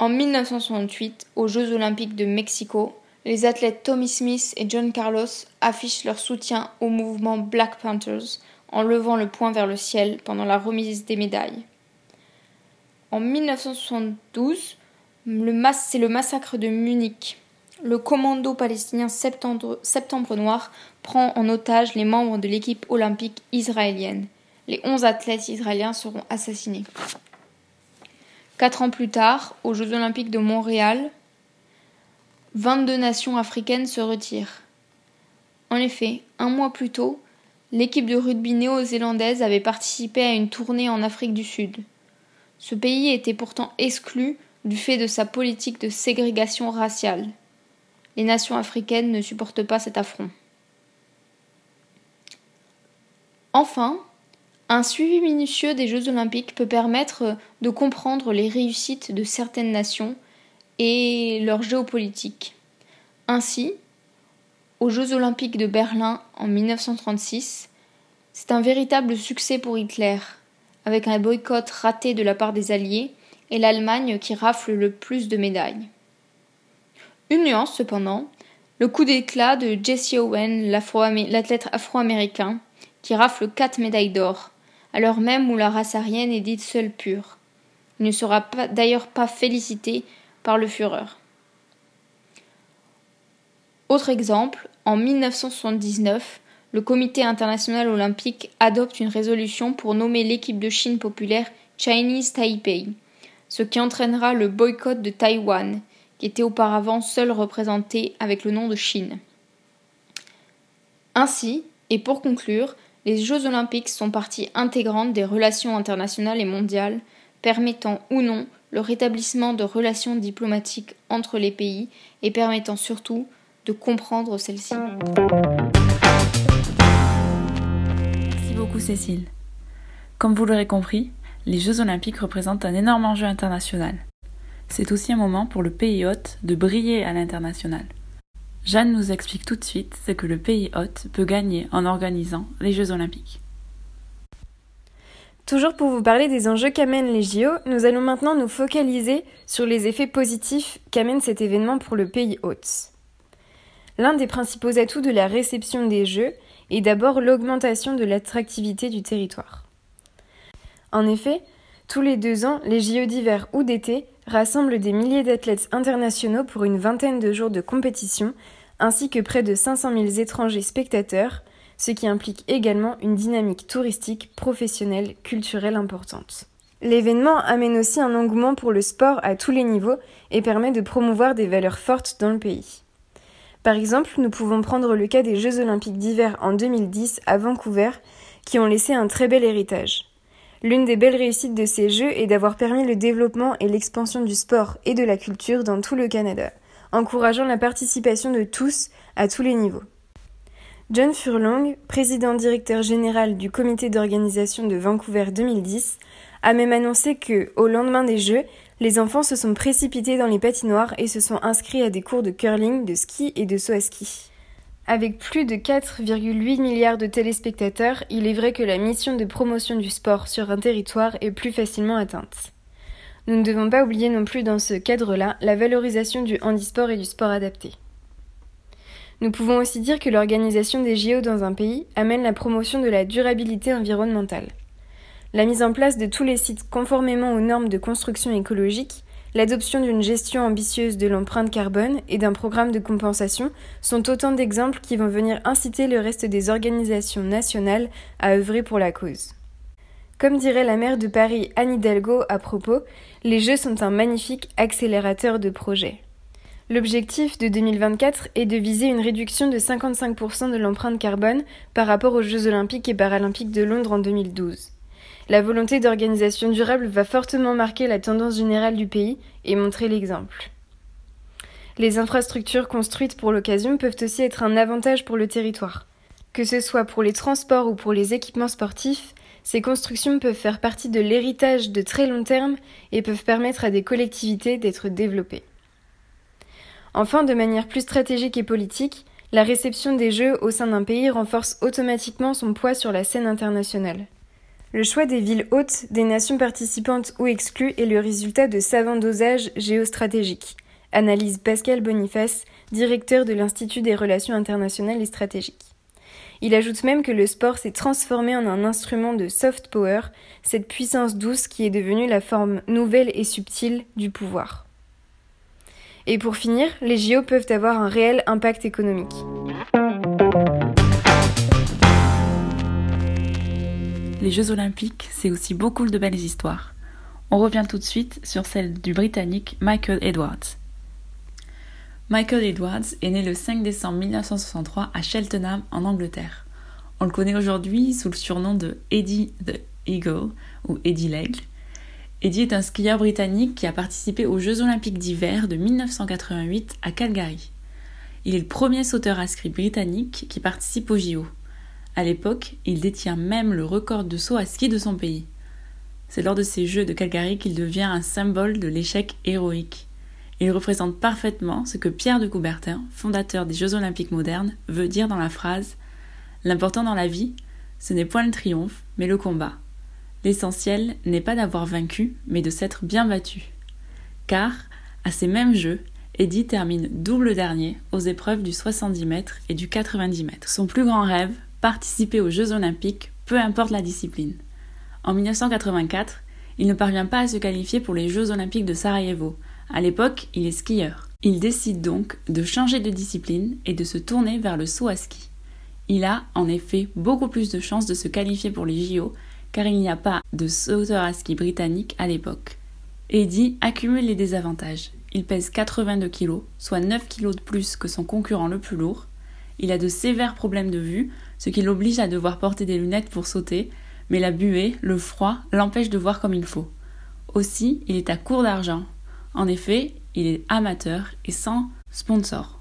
En 0.00 0.08
1968, 0.08 1.26
aux 1.34 1.48
Jeux 1.48 1.72
olympiques 1.72 2.14
de 2.14 2.24
Mexico, 2.24 2.94
les 3.24 3.44
athlètes 3.44 3.82
Tommy 3.82 4.06
Smith 4.06 4.54
et 4.56 4.68
John 4.68 4.92
Carlos 4.92 5.26
affichent 5.60 6.04
leur 6.04 6.20
soutien 6.20 6.70
au 6.80 6.88
mouvement 6.88 7.36
Black 7.36 7.80
Panthers 7.80 8.38
en 8.70 8.82
levant 8.82 9.16
le 9.16 9.28
poing 9.28 9.50
vers 9.50 9.66
le 9.66 9.76
ciel 9.76 10.18
pendant 10.24 10.44
la 10.44 10.58
remise 10.58 11.04
des 11.04 11.16
médailles. 11.16 11.64
En 13.10 13.18
1972, 13.18 14.76
c'est 15.72 15.98
le 15.98 16.08
massacre 16.08 16.58
de 16.58 16.68
Munich. 16.68 17.38
Le 17.82 17.98
commando 17.98 18.54
palestinien 18.54 19.08
Septembre, 19.08 19.80
Septembre 19.82 20.36
Noir 20.36 20.70
prend 21.02 21.32
en 21.36 21.48
otage 21.48 21.94
les 21.94 22.04
membres 22.04 22.38
de 22.38 22.46
l'équipe 22.46 22.86
olympique 22.88 23.42
israélienne. 23.50 24.26
Les 24.68 24.80
onze 24.84 25.04
athlètes 25.04 25.48
israéliens 25.48 25.92
seront 25.92 26.22
assassinés. 26.30 26.84
Quatre 28.58 28.82
ans 28.82 28.90
plus 28.90 29.08
tard, 29.08 29.54
aux 29.62 29.72
Jeux 29.72 29.92
olympiques 29.92 30.32
de 30.32 30.38
Montréal, 30.38 31.12
22 32.56 32.96
nations 32.96 33.36
africaines 33.36 33.86
se 33.86 34.00
retirent. 34.00 34.62
En 35.70 35.76
effet, 35.76 36.22
un 36.40 36.50
mois 36.50 36.72
plus 36.72 36.90
tôt, 36.90 37.20
l'équipe 37.70 38.06
de 38.06 38.16
rugby 38.16 38.54
néo-zélandaise 38.54 39.42
avait 39.42 39.60
participé 39.60 40.22
à 40.22 40.34
une 40.34 40.48
tournée 40.48 40.88
en 40.88 41.04
Afrique 41.04 41.34
du 41.34 41.44
Sud. 41.44 41.76
Ce 42.58 42.74
pays 42.74 43.10
était 43.10 43.32
pourtant 43.32 43.72
exclu 43.78 44.36
du 44.64 44.76
fait 44.76 44.96
de 44.96 45.06
sa 45.06 45.24
politique 45.24 45.80
de 45.80 45.88
ségrégation 45.88 46.70
raciale. 46.72 47.28
Les 48.16 48.24
nations 48.24 48.56
africaines 48.56 49.12
ne 49.12 49.22
supportent 49.22 49.62
pas 49.62 49.78
cet 49.78 49.96
affront. 49.96 50.30
Enfin, 53.52 54.00
un 54.70 54.82
suivi 54.82 55.20
minutieux 55.20 55.74
des 55.74 55.88
Jeux 55.88 56.08
olympiques 56.08 56.54
peut 56.54 56.66
permettre 56.66 57.36
de 57.62 57.70
comprendre 57.70 58.32
les 58.32 58.48
réussites 58.48 59.12
de 59.12 59.24
certaines 59.24 59.72
nations 59.72 60.14
et 60.78 61.40
leur 61.42 61.62
géopolitique. 61.62 62.54
Ainsi, 63.28 63.72
aux 64.80 64.90
Jeux 64.90 65.14
olympiques 65.14 65.56
de 65.56 65.66
Berlin 65.66 66.20
en 66.36 66.46
1936, 66.46 67.70
c'est 68.34 68.52
un 68.52 68.60
véritable 68.60 69.16
succès 69.16 69.58
pour 69.58 69.78
Hitler, 69.78 70.18
avec 70.84 71.08
un 71.08 71.18
boycott 71.18 71.68
raté 71.70 72.12
de 72.14 72.22
la 72.22 72.34
part 72.34 72.52
des 72.52 72.70
Alliés 72.70 73.10
et 73.50 73.58
l'Allemagne 73.58 74.18
qui 74.18 74.34
rafle 74.34 74.72
le 74.72 74.90
plus 74.90 75.28
de 75.28 75.38
médailles. 75.38 75.88
Une 77.30 77.44
nuance 77.44 77.74
cependant, 77.74 78.28
le 78.78 78.88
coup 78.88 79.04
d'éclat 79.04 79.56
de 79.56 79.78
Jesse 79.82 80.12
Owen, 80.12 80.70
l'athlète 80.70 81.68
afro-américain, 81.72 82.60
qui 83.02 83.14
rafle 83.14 83.48
quatre 83.48 83.78
médailles 83.78 84.10
d'or, 84.10 84.50
l'heure 84.94 85.20
même 85.20 85.50
où 85.50 85.56
la 85.56 85.70
race 85.70 85.94
aryenne 85.94 86.32
est 86.32 86.40
dite 86.40 86.62
seule 86.62 86.90
pure. 86.90 87.38
Il 88.00 88.06
ne 88.06 88.10
sera 88.10 88.48
d'ailleurs 88.72 89.06
pas 89.06 89.26
félicité 89.26 90.04
par 90.42 90.58
le 90.58 90.66
Führer. 90.66 91.06
Autre 93.88 94.08
exemple, 94.08 94.68
en 94.84 94.96
1979, 94.96 96.40
le 96.72 96.80
Comité 96.80 97.22
international 97.22 97.88
olympique 97.88 98.50
adopte 98.60 99.00
une 99.00 99.08
résolution 99.08 99.72
pour 99.72 99.94
nommer 99.94 100.24
l'équipe 100.24 100.58
de 100.58 100.68
Chine 100.68 100.98
populaire 100.98 101.50
Chinese 101.78 102.32
Taipei, 102.32 102.88
ce 103.48 103.62
qui 103.62 103.80
entraînera 103.80 104.34
le 104.34 104.48
boycott 104.48 105.00
de 105.00 105.10
Taïwan, 105.10 105.80
qui 106.18 106.26
était 106.26 106.42
auparavant 106.42 107.00
seul 107.00 107.30
représenté 107.30 108.14
avec 108.20 108.44
le 108.44 108.50
nom 108.50 108.68
de 108.68 108.74
Chine. 108.74 109.18
Ainsi, 111.14 111.64
et 111.90 111.98
pour 111.98 112.20
conclure, 112.20 112.76
les 113.04 113.16
Jeux 113.18 113.46
olympiques 113.46 113.88
sont 113.88 114.10
partie 114.10 114.50
intégrante 114.54 115.12
des 115.12 115.24
relations 115.24 115.76
internationales 115.76 116.40
et 116.40 116.44
mondiales, 116.44 117.00
permettant 117.42 118.00
ou 118.10 118.22
non 118.22 118.46
le 118.70 118.80
rétablissement 118.80 119.54
de 119.54 119.64
relations 119.64 120.16
diplomatiques 120.16 120.94
entre 121.08 121.38
les 121.38 121.50
pays 121.50 121.88
et 122.22 122.30
permettant 122.30 122.76
surtout 122.76 123.26
de 123.66 123.72
comprendre 123.72 124.38
celle-ci. 124.38 124.74
Merci 128.30 128.54
beaucoup 128.54 128.80
Cécile. 128.80 129.24
Comme 130.18 130.34
vous 130.34 130.44
l'aurez 130.44 130.66
compris, 130.66 131.10
les 131.46 131.60
Jeux 131.60 131.80
olympiques 131.80 132.18
représentent 132.18 132.64
un 132.64 132.74
énorme 132.74 133.04
enjeu 133.04 133.26
international. 133.26 133.94
C'est 134.68 134.92
aussi 134.92 135.12
un 135.12 135.16
moment 135.16 135.46
pour 135.46 135.62
le 135.62 135.70
pays 135.70 136.04
hôte 136.04 136.38
de 136.42 136.54
briller 136.54 137.04
à 137.04 137.12
l'international. 137.12 137.86
Jeanne 138.64 138.92
nous 138.92 139.12
explique 139.12 139.46
tout 139.46 139.56
de 139.56 139.64
suite 139.64 139.94
ce 140.06 140.12
que 140.12 140.26
le 140.26 140.38
pays 140.38 140.70
hôte 140.74 141.06
peut 141.12 141.24
gagner 141.24 141.68
en 141.72 141.86
organisant 141.86 142.46
les 142.60 142.72
Jeux 142.72 142.90
olympiques. 142.90 143.40
Toujours 145.46 145.74
pour 145.74 145.88
vous 145.88 146.02
parler 146.02 146.28
des 146.28 146.46
enjeux 146.46 146.68
qu'amènent 146.68 147.10
les 147.10 147.22
JO, 147.22 147.48
nous 147.64 147.86
allons 147.86 148.02
maintenant 148.02 148.34
nous 148.34 148.48
focaliser 148.48 149.24
sur 149.46 149.64
les 149.64 149.86
effets 149.86 150.06
positifs 150.06 150.78
qu'amène 150.90 151.22
cet 151.22 151.40
événement 151.40 151.78
pour 151.78 151.96
le 151.96 152.06
pays 152.06 152.38
hôte. 152.42 152.90
L'un 153.96 154.12
des 154.12 154.26
principaux 154.26 154.78
atouts 154.78 155.00
de 155.00 155.10
la 155.10 155.26
réception 155.26 155.86
des 155.86 156.04
Jeux 156.04 156.34
est 156.68 156.82
d'abord 156.82 157.22
l'augmentation 157.22 157.96
de 157.96 158.04
l'attractivité 158.04 158.90
du 158.90 159.02
territoire. 159.02 159.64
En 160.92 161.06
effet, 161.06 161.40
tous 161.88 162.02
les 162.02 162.18
deux 162.18 162.44
ans, 162.44 162.60
les 162.64 162.80
JO 162.80 163.06
d'hiver 163.06 163.48
ou 163.54 163.62
d'été 163.62 164.04
rassemblent 164.28 164.78
des 164.78 164.92
milliers 164.92 165.22
d'athlètes 165.22 165.68
internationaux 165.72 166.44
pour 166.44 166.64
une 166.64 166.78
vingtaine 166.78 167.18
de 167.18 167.32
jours 167.32 167.50
de 167.50 167.60
compétition, 167.60 168.34
ainsi 168.78 169.10
que 169.10 169.20
près 169.20 169.42
de 169.42 169.54
500 169.54 169.92
000 169.92 170.04
étrangers 170.20 170.62
spectateurs, 170.62 171.42
ce 171.76 171.90
qui 171.90 172.06
implique 172.06 172.44
également 172.48 172.96
une 173.00 173.14
dynamique 173.14 173.66
touristique, 173.66 174.30
professionnelle, 174.36 175.14
culturelle 175.22 175.76
importante. 175.76 176.46
L'événement 176.82 177.38
amène 177.38 177.76
aussi 177.76 178.00
un 178.00 178.14
engouement 178.14 178.54
pour 178.54 178.72
le 178.72 178.82
sport 178.82 179.18
à 179.22 179.34
tous 179.34 179.50
les 179.50 179.64
niveaux 179.64 179.96
et 180.30 180.42
permet 180.42 180.70
de 180.70 180.80
promouvoir 180.80 181.34
des 181.34 181.46
valeurs 181.46 181.78
fortes 181.78 182.18
dans 182.20 182.30
le 182.30 182.38
pays. 182.38 182.82
Par 183.62 183.74
exemple, 183.74 184.10
nous 184.18 184.30
pouvons 184.30 184.62
prendre 184.62 184.94
le 184.94 185.06
cas 185.08 185.22
des 185.22 185.36
Jeux 185.36 185.60
olympiques 185.60 185.98
d'hiver 185.98 186.36
en 186.40 186.52
2010 186.52 187.20
à 187.26 187.38
Vancouver, 187.38 187.90
qui 188.46 188.58
ont 188.58 188.66
laissé 188.66 188.94
un 188.94 189.08
très 189.08 189.26
bel 189.26 189.42
héritage. 189.42 190.07
L'une 190.62 190.84
des 190.84 190.96
belles 190.96 191.14
réussites 191.14 191.54
de 191.54 191.66
ces 191.66 191.88
Jeux 191.88 192.10
est 192.10 192.26
d'avoir 192.26 192.56
permis 192.56 192.84
le 192.84 192.96
développement 192.96 193.54
et 193.60 193.68
l'expansion 193.68 194.24
du 194.24 194.34
sport 194.34 194.76
et 194.84 194.94
de 194.94 195.04
la 195.04 195.16
culture 195.16 195.62
dans 195.62 195.80
tout 195.80 195.94
le 195.94 196.08
Canada, 196.08 196.52
encourageant 196.90 197.44
la 197.44 197.58
participation 197.58 198.32
de 198.32 198.42
tous 198.42 198.90
à 199.14 199.28
tous 199.28 199.42
les 199.42 199.54
niveaux. 199.54 199.84
John 200.90 201.14
Furlong, 201.14 201.76
président 201.86 202.34
directeur 202.34 202.82
général 202.82 203.36
du 203.36 203.50
comité 203.50 203.90
d'organisation 203.90 204.66
de 204.66 204.76
Vancouver 204.76 205.26
2010, 205.30 205.98
a 206.42 206.54
même 206.54 206.72
annoncé 206.72 207.14
que, 207.16 207.52
au 207.56 207.68
lendemain 207.68 208.04
des 208.04 208.18
Jeux, 208.18 208.42
les 208.80 208.98
enfants 208.98 209.22
se 209.22 209.36
sont 209.36 209.54
précipités 209.54 210.18
dans 210.18 210.26
les 210.26 210.38
patinoires 210.38 210.94
et 210.98 211.06
se 211.06 211.20
sont 211.20 211.38
inscrits 211.42 211.82
à 211.82 211.90
des 211.90 212.02
cours 212.02 212.22
de 212.22 212.30
curling, 212.30 212.84
de 212.84 212.94
ski 212.94 213.32
et 213.36 213.44
de 213.44 213.58
saut 213.58 213.74
à 213.74 213.80
ski. 213.80 214.30
Avec 214.90 215.18
plus 215.18 215.44
de 215.44 215.54
4,8 215.54 216.62
milliards 216.62 216.96
de 216.96 217.04
téléspectateurs, 217.04 218.04
il 218.08 218.26
est 218.26 218.32
vrai 218.32 218.54
que 218.54 218.62
la 218.62 218.78
mission 218.78 219.16
de 219.16 219.26
promotion 219.26 219.76
du 219.76 219.90
sport 219.90 220.28
sur 220.28 220.50
un 220.50 220.56
territoire 220.56 221.14
est 221.20 221.30
plus 221.30 221.52
facilement 221.52 221.98
atteinte. 221.98 222.54
Nous 223.26 223.36
ne 223.36 223.42
devons 223.42 223.68
pas 223.68 223.84
oublier 223.84 224.08
non 224.08 224.24
plus 224.24 224.42
dans 224.42 224.58
ce 224.58 224.72
cadre-là 224.72 225.36
la 225.42 225.56
valorisation 225.56 226.22
du 226.22 226.38
handisport 226.40 226.88
et 226.88 226.96
du 226.96 227.04
sport 227.04 227.28
adapté. 227.28 227.72
Nous 229.20 229.30
pouvons 229.30 229.58
aussi 229.58 229.80
dire 229.80 229.98
que 229.98 230.08
l'organisation 230.08 230.82
des 230.82 230.96
JO 230.96 231.20
dans 231.20 231.44
un 231.44 231.52
pays 231.52 231.86
amène 231.94 232.22
la 232.22 232.32
promotion 232.32 232.80
de 232.80 232.88
la 232.88 233.04
durabilité 233.04 233.74
environnementale. 233.74 234.48
La 235.34 235.44
mise 235.44 235.62
en 235.62 235.74
place 235.74 235.98
de 235.98 236.06
tous 236.06 236.24
les 236.24 236.38
sites 236.38 236.70
conformément 236.70 237.34
aux 237.34 237.40
normes 237.40 237.68
de 237.68 237.76
construction 237.76 238.34
écologique, 238.34 239.04
l'adoption 239.34 239.80
d'une 239.80 240.02
gestion 240.02 240.46
ambitieuse 240.46 240.96
de 240.96 241.06
l'empreinte 241.06 241.50
carbone 241.50 242.00
et 242.08 242.18
d'un 242.18 242.32
programme 242.32 242.72
de 242.72 242.78
compensation 242.78 243.50
sont 243.80 244.08
autant 244.10 244.32
d'exemples 244.32 244.80
qui 244.80 244.96
vont 244.96 245.08
venir 245.08 245.40
inciter 245.44 245.86
le 245.86 246.00
reste 246.00 246.24
des 246.24 246.50
organisations 246.50 247.22
nationales 247.22 247.88
à 248.18 248.32
œuvrer 248.32 248.62
pour 248.62 248.78
la 248.78 248.92
cause. 248.92 249.34
Comme 250.18 250.38
dirait 250.38 250.64
la 250.64 250.76
maire 250.76 250.98
de 250.98 251.06
Paris 251.06 251.52
Anne 251.54 251.74
Hidalgo 251.74 252.22
à 252.28 252.38
propos, 252.38 252.80
les 253.22 253.38
Jeux 253.38 253.56
sont 253.56 253.82
un 253.82 253.90
magnifique 253.90 254.48
accélérateur 254.56 255.38
de 255.38 255.50
projets. 255.50 256.00
L'objectif 256.70 257.38
de 257.38 257.48
2024 257.48 258.28
est 258.34 258.44
de 258.44 258.56
viser 258.56 258.86
une 258.86 259.00
réduction 259.00 259.48
de 259.48 259.58
55% 259.58 260.50
de 260.50 260.58
l'empreinte 260.58 260.98
carbone 260.98 261.44
par 261.72 261.86
rapport 261.86 262.12
aux 262.14 262.22
Jeux 262.22 262.46
olympiques 262.46 262.88
et 262.88 262.94
paralympiques 262.94 263.52
de 263.52 263.62
Londres 263.62 263.92
en 263.92 263.98
2012. 263.98 264.77
La 265.30 265.42
volonté 265.42 265.78
d'organisation 265.78 266.50
durable 266.50 266.86
va 266.86 267.04
fortement 267.04 267.54
marquer 267.54 267.86
la 267.86 267.98
tendance 267.98 268.36
générale 268.36 268.76
du 268.76 268.86
pays 268.86 269.18
et 269.44 269.56
montrer 269.56 269.88
l'exemple. 269.88 270.50
Les 271.76 271.98
infrastructures 271.98 272.66
construites 272.66 273.16
pour 273.16 273.30
l'occasion 273.30 273.76
peuvent 273.76 273.96
aussi 274.00 274.22
être 274.22 274.42
un 274.42 274.56
avantage 274.56 275.04
pour 275.04 275.18
le 275.18 275.28
territoire. 275.28 275.86
Que 276.32 276.44
ce 276.44 276.60
soit 276.60 276.86
pour 276.86 277.02
les 277.02 277.12
transports 277.12 277.66
ou 277.66 277.74
pour 277.74 277.92
les 277.92 278.14
équipements 278.14 278.48
sportifs, 278.48 279.14
ces 279.42 279.60
constructions 279.60 280.18
peuvent 280.18 280.34
faire 280.34 280.60
partie 280.60 280.88
de 280.88 281.00
l'héritage 281.00 281.70
de 281.70 281.82
très 281.82 282.06
long 282.06 282.24
terme 282.24 282.56
et 282.92 283.02
peuvent 283.02 283.24
permettre 283.24 283.64
à 283.64 283.70
des 283.70 283.84
collectivités 283.84 284.56
d'être 284.56 284.88
développées. 284.88 285.42
Enfin, 286.94 287.22
de 287.22 287.34
manière 287.34 287.68
plus 287.68 287.82
stratégique 287.82 288.38
et 288.38 288.42
politique, 288.42 289.04
la 289.32 289.42
réception 289.42 289.94
des 289.94 290.10
Jeux 290.10 290.38
au 290.42 290.50
sein 290.50 290.68
d'un 290.68 290.84
pays 290.84 291.10
renforce 291.10 291.58
automatiquement 291.60 292.32
son 292.32 292.54
poids 292.54 292.74
sur 292.74 292.92
la 292.92 293.04
scène 293.04 293.26
internationale. 293.26 294.06
Le 294.74 294.82
choix 294.82 295.06
des 295.06 295.20
villes 295.20 295.46
hautes, 295.50 295.86
des 295.90 296.04
nations 296.04 296.36
participantes 296.36 297.14
ou 297.18 297.26
exclues 297.26 297.72
est 297.78 297.86
le 297.86 298.00
résultat 298.00 298.48
de 298.48 298.60
savants 298.60 298.96
dosages 298.96 299.50
géostratégiques, 299.56 300.58
analyse 300.92 301.38
Pascal 301.38 301.80
Boniface, 301.80 302.44
directeur 302.70 303.24
de 303.24 303.32
l'Institut 303.32 303.80
des 303.80 303.94
relations 303.94 304.34
internationales 304.34 305.00
et 305.00 305.06
stratégiques. 305.06 305.64
Il 306.42 306.54
ajoute 306.54 306.84
même 306.84 307.02
que 307.02 307.12
le 307.12 307.26
sport 307.26 307.56
s'est 307.56 307.72
transformé 307.72 308.36
en 308.36 308.46
un 308.46 308.62
instrument 308.64 309.14
de 309.14 309.28
soft 309.28 309.68
power, 309.68 310.02
cette 310.42 310.68
puissance 310.68 311.16
douce 311.16 311.48
qui 311.48 311.64
est 311.64 311.70
devenue 311.70 312.06
la 312.06 312.20
forme 312.20 312.60
nouvelle 312.68 313.10
et 313.14 313.24
subtile 313.24 313.84
du 313.96 314.10
pouvoir. 314.10 314.66
Et 316.06 316.18
pour 316.18 316.36
finir, 316.36 316.68
les 316.82 316.98
JO 316.98 317.22
peuvent 317.22 317.50
avoir 317.50 317.80
un 317.80 317.88
réel 317.88 318.22
impact 318.26 318.66
économique. 318.66 319.14
Les 324.20 324.32
Jeux 324.32 324.50
olympiques, 324.50 325.08
c'est 325.12 325.30
aussi 325.30 325.54
beaucoup 325.54 325.86
de 325.86 325.96
belles 325.96 326.16
histoires. 326.16 326.74
On 327.30 327.38
revient 327.38 327.64
tout 327.68 327.78
de 327.78 327.84
suite 327.84 328.18
sur 328.24 328.46
celle 328.46 328.74
du 328.74 328.92
Britannique 328.92 329.56
Michael 329.60 330.00
Edwards. 330.02 330.56
Michael 332.08 332.42
Edwards 332.42 332.96
est 333.00 333.10
né 333.10 333.22
le 333.22 333.34
5 333.34 333.62
décembre 333.62 333.98
1963 333.98 334.90
à 334.92 335.02
Cheltenham, 335.02 335.62
en 335.70 335.84
Angleterre. 335.84 336.46
On 336.98 337.04
le 337.04 337.12
connaît 337.12 337.36
aujourd'hui 337.36 337.94
sous 337.94 338.08
le 338.08 338.16
surnom 338.16 338.54
de 338.54 338.78
Eddie 338.90 339.32
the 339.46 339.60
Eagle 339.86 340.30
ou 340.66 340.78
Eddie 340.84 341.08
l'Aigle. 341.08 341.40
Eddie 342.20 342.42
est 342.42 342.52
un 342.52 342.62
skieur 342.62 342.98
britannique 342.98 343.54
qui 343.54 343.68
a 343.68 343.72
participé 343.72 344.26
aux 344.26 344.40
Jeux 344.40 344.62
olympiques 344.62 344.98
d'hiver 344.98 345.46
de 345.46 345.54
1988 345.54 346.74
à 346.82 346.90
Calgary. 346.90 347.52
Il 348.24 348.34
est 348.34 348.40
le 348.40 348.46
premier 348.46 348.82
sauteur 348.82 349.20
à 349.20 349.28
ski 349.28 349.48
britannique 349.48 350.26
qui 350.28 350.40
participe 350.40 350.90
aux 350.90 350.98
JO. 350.98 351.24
À 351.98 352.04
l'époque, 352.04 352.54
il 352.64 352.78
détient 352.78 353.16
même 353.16 353.52
le 353.52 353.64
record 353.64 354.04
de 354.04 354.16
saut 354.16 354.36
à 354.36 354.44
ski 354.44 354.68
de 354.68 354.78
son 354.78 354.94
pays. 354.94 355.26
C'est 356.08 356.22
lors 356.22 356.36
de 356.36 356.44
ces 356.44 356.64
Jeux 356.64 356.84
de 356.84 356.92
Calgary 356.92 357.38
qu'il 357.38 357.56
devient 357.56 357.82
un 357.82 358.02
symbole 358.02 358.60
de 358.60 358.68
l'échec 358.68 359.16
héroïque. 359.24 359.88
Il 360.38 360.52
représente 360.52 361.00
parfaitement 361.00 361.64
ce 361.64 361.76
que 361.76 361.88
Pierre 361.88 362.20
de 362.20 362.28
Coubertin, 362.28 362.84
fondateur 362.92 363.46
des 363.46 363.54
Jeux 363.54 363.74
olympiques 363.74 364.12
modernes, 364.12 364.54
veut 364.68 364.86
dire 364.86 365.08
dans 365.08 365.16
la 365.16 365.28
phrase 365.28 365.76
L'important 366.44 366.84
dans 366.84 366.94
la 366.94 367.08
vie, 367.08 367.34
ce 367.80 367.94
n'est 367.94 368.04
point 368.04 368.24
le 368.24 368.30
triomphe, 368.30 368.84
mais 368.96 369.08
le 369.08 369.18
combat. 369.18 369.54
L'essentiel 370.22 370.94
n'est 371.04 371.20
pas 371.20 371.34
d'avoir 371.34 371.66
vaincu, 371.66 372.14
mais 372.28 372.42
de 372.42 372.50
s'être 372.50 372.84
bien 372.84 373.06
battu. 373.06 373.50
Car, 374.28 374.52
à 375.02 375.10
ces 375.10 375.26
mêmes 375.26 375.56
Jeux, 375.56 375.80
Eddie 376.14 376.46
termine 376.46 376.88
double 376.92 377.34
dernier 377.34 377.76
aux 377.90 377.98
épreuves 377.98 378.44
du 378.44 378.52
70 378.52 379.04
mètres 379.04 379.38
et 379.48 379.54
du 379.54 379.68
90 379.68 380.22
mètres. 380.22 380.48
Son 380.48 380.68
plus 380.68 380.84
grand 380.84 381.02
rêve, 381.02 381.34
participer 381.60 382.20
aux 382.20 382.30
Jeux 382.30 382.52
olympiques, 382.52 383.12
peu 383.26 383.38
importe 383.38 383.70
la 383.70 383.82
discipline. 383.82 384.34
En 385.04 385.14
1984, 385.14 386.20
il 386.58 386.66
ne 386.66 386.74
parvient 386.74 387.06
pas 387.06 387.20
à 387.20 387.28
se 387.28 387.36
qualifier 387.36 387.80
pour 387.80 387.94
les 387.94 388.08
Jeux 388.08 388.30
olympiques 388.30 388.64
de 388.64 388.74
Sarajevo. 388.74 389.36
À 389.70 389.80
l'époque, 389.80 390.28
il 390.34 390.46
est 390.46 390.52
skieur. 390.52 391.08
Il 391.22 391.40
décide 391.40 391.80
donc 391.80 392.18
de 392.28 392.42
changer 392.42 392.80
de 392.80 392.90
discipline 392.90 393.56
et 393.66 393.74
de 393.74 393.84
se 393.84 393.98
tourner 393.98 394.38
vers 394.38 394.56
le 394.56 394.66
saut 394.66 394.88
à 394.88 394.96
ski. 394.96 395.30
Il 395.88 396.04
a 396.04 396.24
en 396.34 396.48
effet 396.48 396.88
beaucoup 396.96 397.28
plus 397.28 397.50
de 397.50 397.60
chances 397.60 397.86
de 397.86 397.94
se 397.94 398.08
qualifier 398.08 398.50
pour 398.50 398.66
les 398.66 398.78
JO 398.84 399.14
car 399.52 399.66
il 399.66 399.78
n'y 399.78 399.88
a 399.88 399.96
pas 399.96 400.20
de 400.32 400.46
sauteur 400.46 401.02
à 401.02 401.12
ski 401.12 401.34
britannique 401.34 401.94
à 401.98 402.06
l'époque. 402.06 402.58
Eddie 403.10 403.56
accumule 403.60 404.04
les 404.04 404.14
désavantages. 404.14 404.90
Il 405.12 405.24
pèse 405.24 405.48
82 405.48 406.08
kg, 406.08 406.40
soit 406.58 406.80
9 406.80 407.08
kg 407.08 407.34
de 407.34 407.40
plus 407.40 407.76
que 407.76 407.88
son 407.88 408.04
concurrent 408.04 408.48
le 408.48 408.58
plus 408.58 408.76
lourd. 408.76 409.06
Il 409.58 409.72
a 409.72 409.78
de 409.78 409.88
sévères 409.88 410.34
problèmes 410.34 410.70
de 410.70 410.78
vue, 410.78 411.10
ce 411.38 411.50
qui 411.50 411.62
l'oblige 411.62 411.98
à 411.98 412.08
devoir 412.08 412.38
porter 412.38 412.66
des 412.66 412.78
lunettes 412.78 413.10
pour 413.10 413.26
sauter, 413.26 413.70
mais 414.10 414.20
la 414.20 414.30
buée, 414.30 414.76
le 414.80 414.98
froid, 414.98 415.38
l'empêche 415.52 415.90
de 415.90 415.98
voir 415.98 416.20
comme 416.20 416.34
il 416.34 416.44
faut. 416.44 416.70
Aussi, 417.34 417.82
il 417.86 417.96
est 417.96 418.10
à 418.10 418.16
court 418.16 418.42
d'argent. 418.42 418.84
En 419.34 419.46
effet, 419.46 419.94
il 420.14 420.26
est 420.26 420.44
amateur 420.48 421.10
et 421.24 421.32
sans 421.32 421.68
sponsor. 421.90 422.58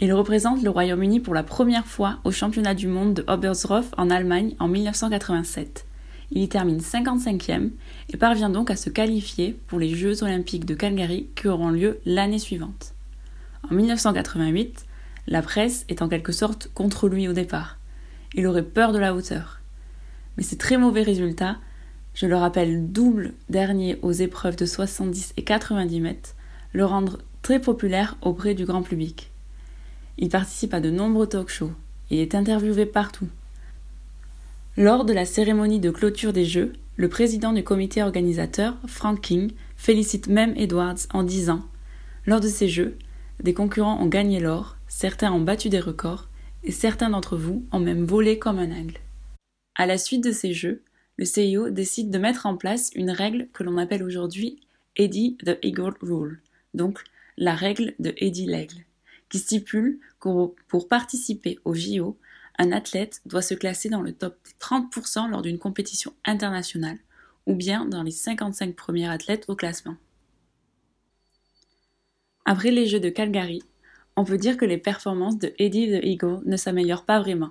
Il 0.00 0.12
représente 0.12 0.62
le 0.62 0.70
Royaume-Uni 0.70 1.20
pour 1.20 1.34
la 1.34 1.42
première 1.42 1.86
fois 1.86 2.18
au 2.24 2.32
championnat 2.32 2.74
du 2.74 2.88
monde 2.88 3.14
de 3.14 3.24
Oberstdorf 3.28 3.94
en 3.96 4.10
Allemagne 4.10 4.54
en 4.58 4.66
1987. 4.66 5.86
Il 6.32 6.42
y 6.42 6.48
termine 6.48 6.78
55e 6.78 7.70
et 8.08 8.16
parvient 8.16 8.48
donc 8.48 8.70
à 8.70 8.76
se 8.76 8.88
qualifier 8.88 9.56
pour 9.66 9.78
les 9.78 9.94
Jeux 9.94 10.22
olympiques 10.24 10.64
de 10.64 10.74
Calgary 10.74 11.28
qui 11.36 11.46
auront 11.46 11.70
lieu 11.70 12.00
l'année 12.06 12.38
suivante. 12.38 12.94
En 13.70 13.74
1988, 13.74 14.86
la 15.26 15.42
presse 15.42 15.84
est 15.88 16.02
en 16.02 16.08
quelque 16.08 16.32
sorte 16.32 16.70
contre 16.74 17.08
lui 17.08 17.28
au 17.28 17.32
départ. 17.32 17.78
Il 18.34 18.46
aurait 18.46 18.62
peur 18.62 18.92
de 18.92 18.98
la 18.98 19.14
hauteur. 19.14 19.60
Mais 20.36 20.42
ces 20.42 20.56
très 20.56 20.76
mauvais 20.76 21.02
résultats, 21.02 21.58
je 22.14 22.26
le 22.26 22.36
rappelle 22.36 22.90
double 22.90 23.34
dernier 23.48 23.98
aux 24.02 24.12
épreuves 24.12 24.56
de 24.56 24.66
70 24.66 25.34
et 25.36 25.44
90 25.44 26.00
mètres, 26.00 26.34
le 26.72 26.84
rendent 26.84 27.18
très 27.42 27.60
populaire 27.60 28.16
auprès 28.22 28.54
du 28.54 28.64
grand 28.64 28.82
public. 28.82 29.30
Il 30.18 30.28
participe 30.28 30.74
à 30.74 30.80
de 30.80 30.90
nombreux 30.90 31.26
talk-shows. 31.26 31.72
Il 32.10 32.18
est 32.18 32.34
interviewé 32.34 32.86
partout. 32.86 33.28
Lors 34.76 35.04
de 35.04 35.12
la 35.12 35.24
cérémonie 35.24 35.80
de 35.80 35.90
clôture 35.90 36.32
des 36.32 36.44
Jeux, 36.44 36.72
le 36.96 37.08
président 37.08 37.52
du 37.52 37.64
comité 37.64 38.02
organisateur, 38.02 38.76
Frank 38.86 39.20
King, 39.20 39.52
félicite 39.76 40.28
même 40.28 40.54
Edwards 40.56 40.98
en 41.12 41.22
disant 41.22 41.62
Lors 42.26 42.40
de 42.40 42.48
ces 42.48 42.68
Jeux, 42.68 42.96
des 43.42 43.54
concurrents 43.54 44.00
ont 44.00 44.06
gagné 44.06 44.40
l'or, 44.40 44.76
certains 44.92 45.32
ont 45.32 45.40
battu 45.40 45.70
des 45.70 45.80
records, 45.80 46.28
et 46.62 46.70
certains 46.70 47.10
d'entre 47.10 47.36
vous 47.36 47.66
ont 47.72 47.80
même 47.80 48.04
volé 48.04 48.38
comme 48.38 48.58
un 48.58 48.70
aigle. 48.70 48.98
À 49.74 49.86
la 49.86 49.98
suite 49.98 50.22
de 50.22 50.32
ces 50.32 50.52
Jeux, 50.52 50.82
le 51.16 51.24
CIO 51.24 51.70
décide 51.70 52.10
de 52.10 52.18
mettre 52.18 52.46
en 52.46 52.56
place 52.56 52.90
une 52.94 53.10
règle 53.10 53.48
que 53.52 53.64
l'on 53.64 53.78
appelle 53.78 54.04
aujourd'hui 54.04 54.60
Eddie 54.96 55.38
the 55.44 55.58
Eagle 55.62 55.94
Rule, 56.02 56.40
donc 56.74 57.02
la 57.36 57.54
règle 57.54 57.94
de 57.98 58.14
Eddie 58.18 58.46
l'aigle 58.46 58.84
qui 59.30 59.38
stipule 59.38 59.98
que 60.20 60.28
pour 60.68 60.88
participer 60.88 61.58
au 61.64 61.74
JO, 61.74 62.18
un 62.58 62.70
athlète 62.70 63.22
doit 63.24 63.40
se 63.40 63.54
classer 63.54 63.88
dans 63.88 64.02
le 64.02 64.12
top 64.12 64.36
des 64.44 64.52
30% 64.60 65.30
lors 65.30 65.40
d'une 65.40 65.58
compétition 65.58 66.12
internationale, 66.26 66.98
ou 67.46 67.54
bien 67.54 67.86
dans 67.86 68.02
les 68.02 68.10
55 68.10 68.76
premiers 68.76 69.08
athlètes 69.08 69.46
au 69.48 69.56
classement. 69.56 69.96
Après 72.44 72.70
les 72.70 72.86
Jeux 72.86 73.00
de 73.00 73.08
Calgary, 73.08 73.62
on 74.16 74.24
peut 74.24 74.38
dire 74.38 74.56
que 74.56 74.64
les 74.64 74.78
performances 74.78 75.38
de 75.38 75.52
Eddie 75.58 75.88
the 75.88 76.04
Eagle 76.04 76.40
ne 76.44 76.56
s'améliorent 76.56 77.04
pas 77.04 77.20
vraiment. 77.20 77.50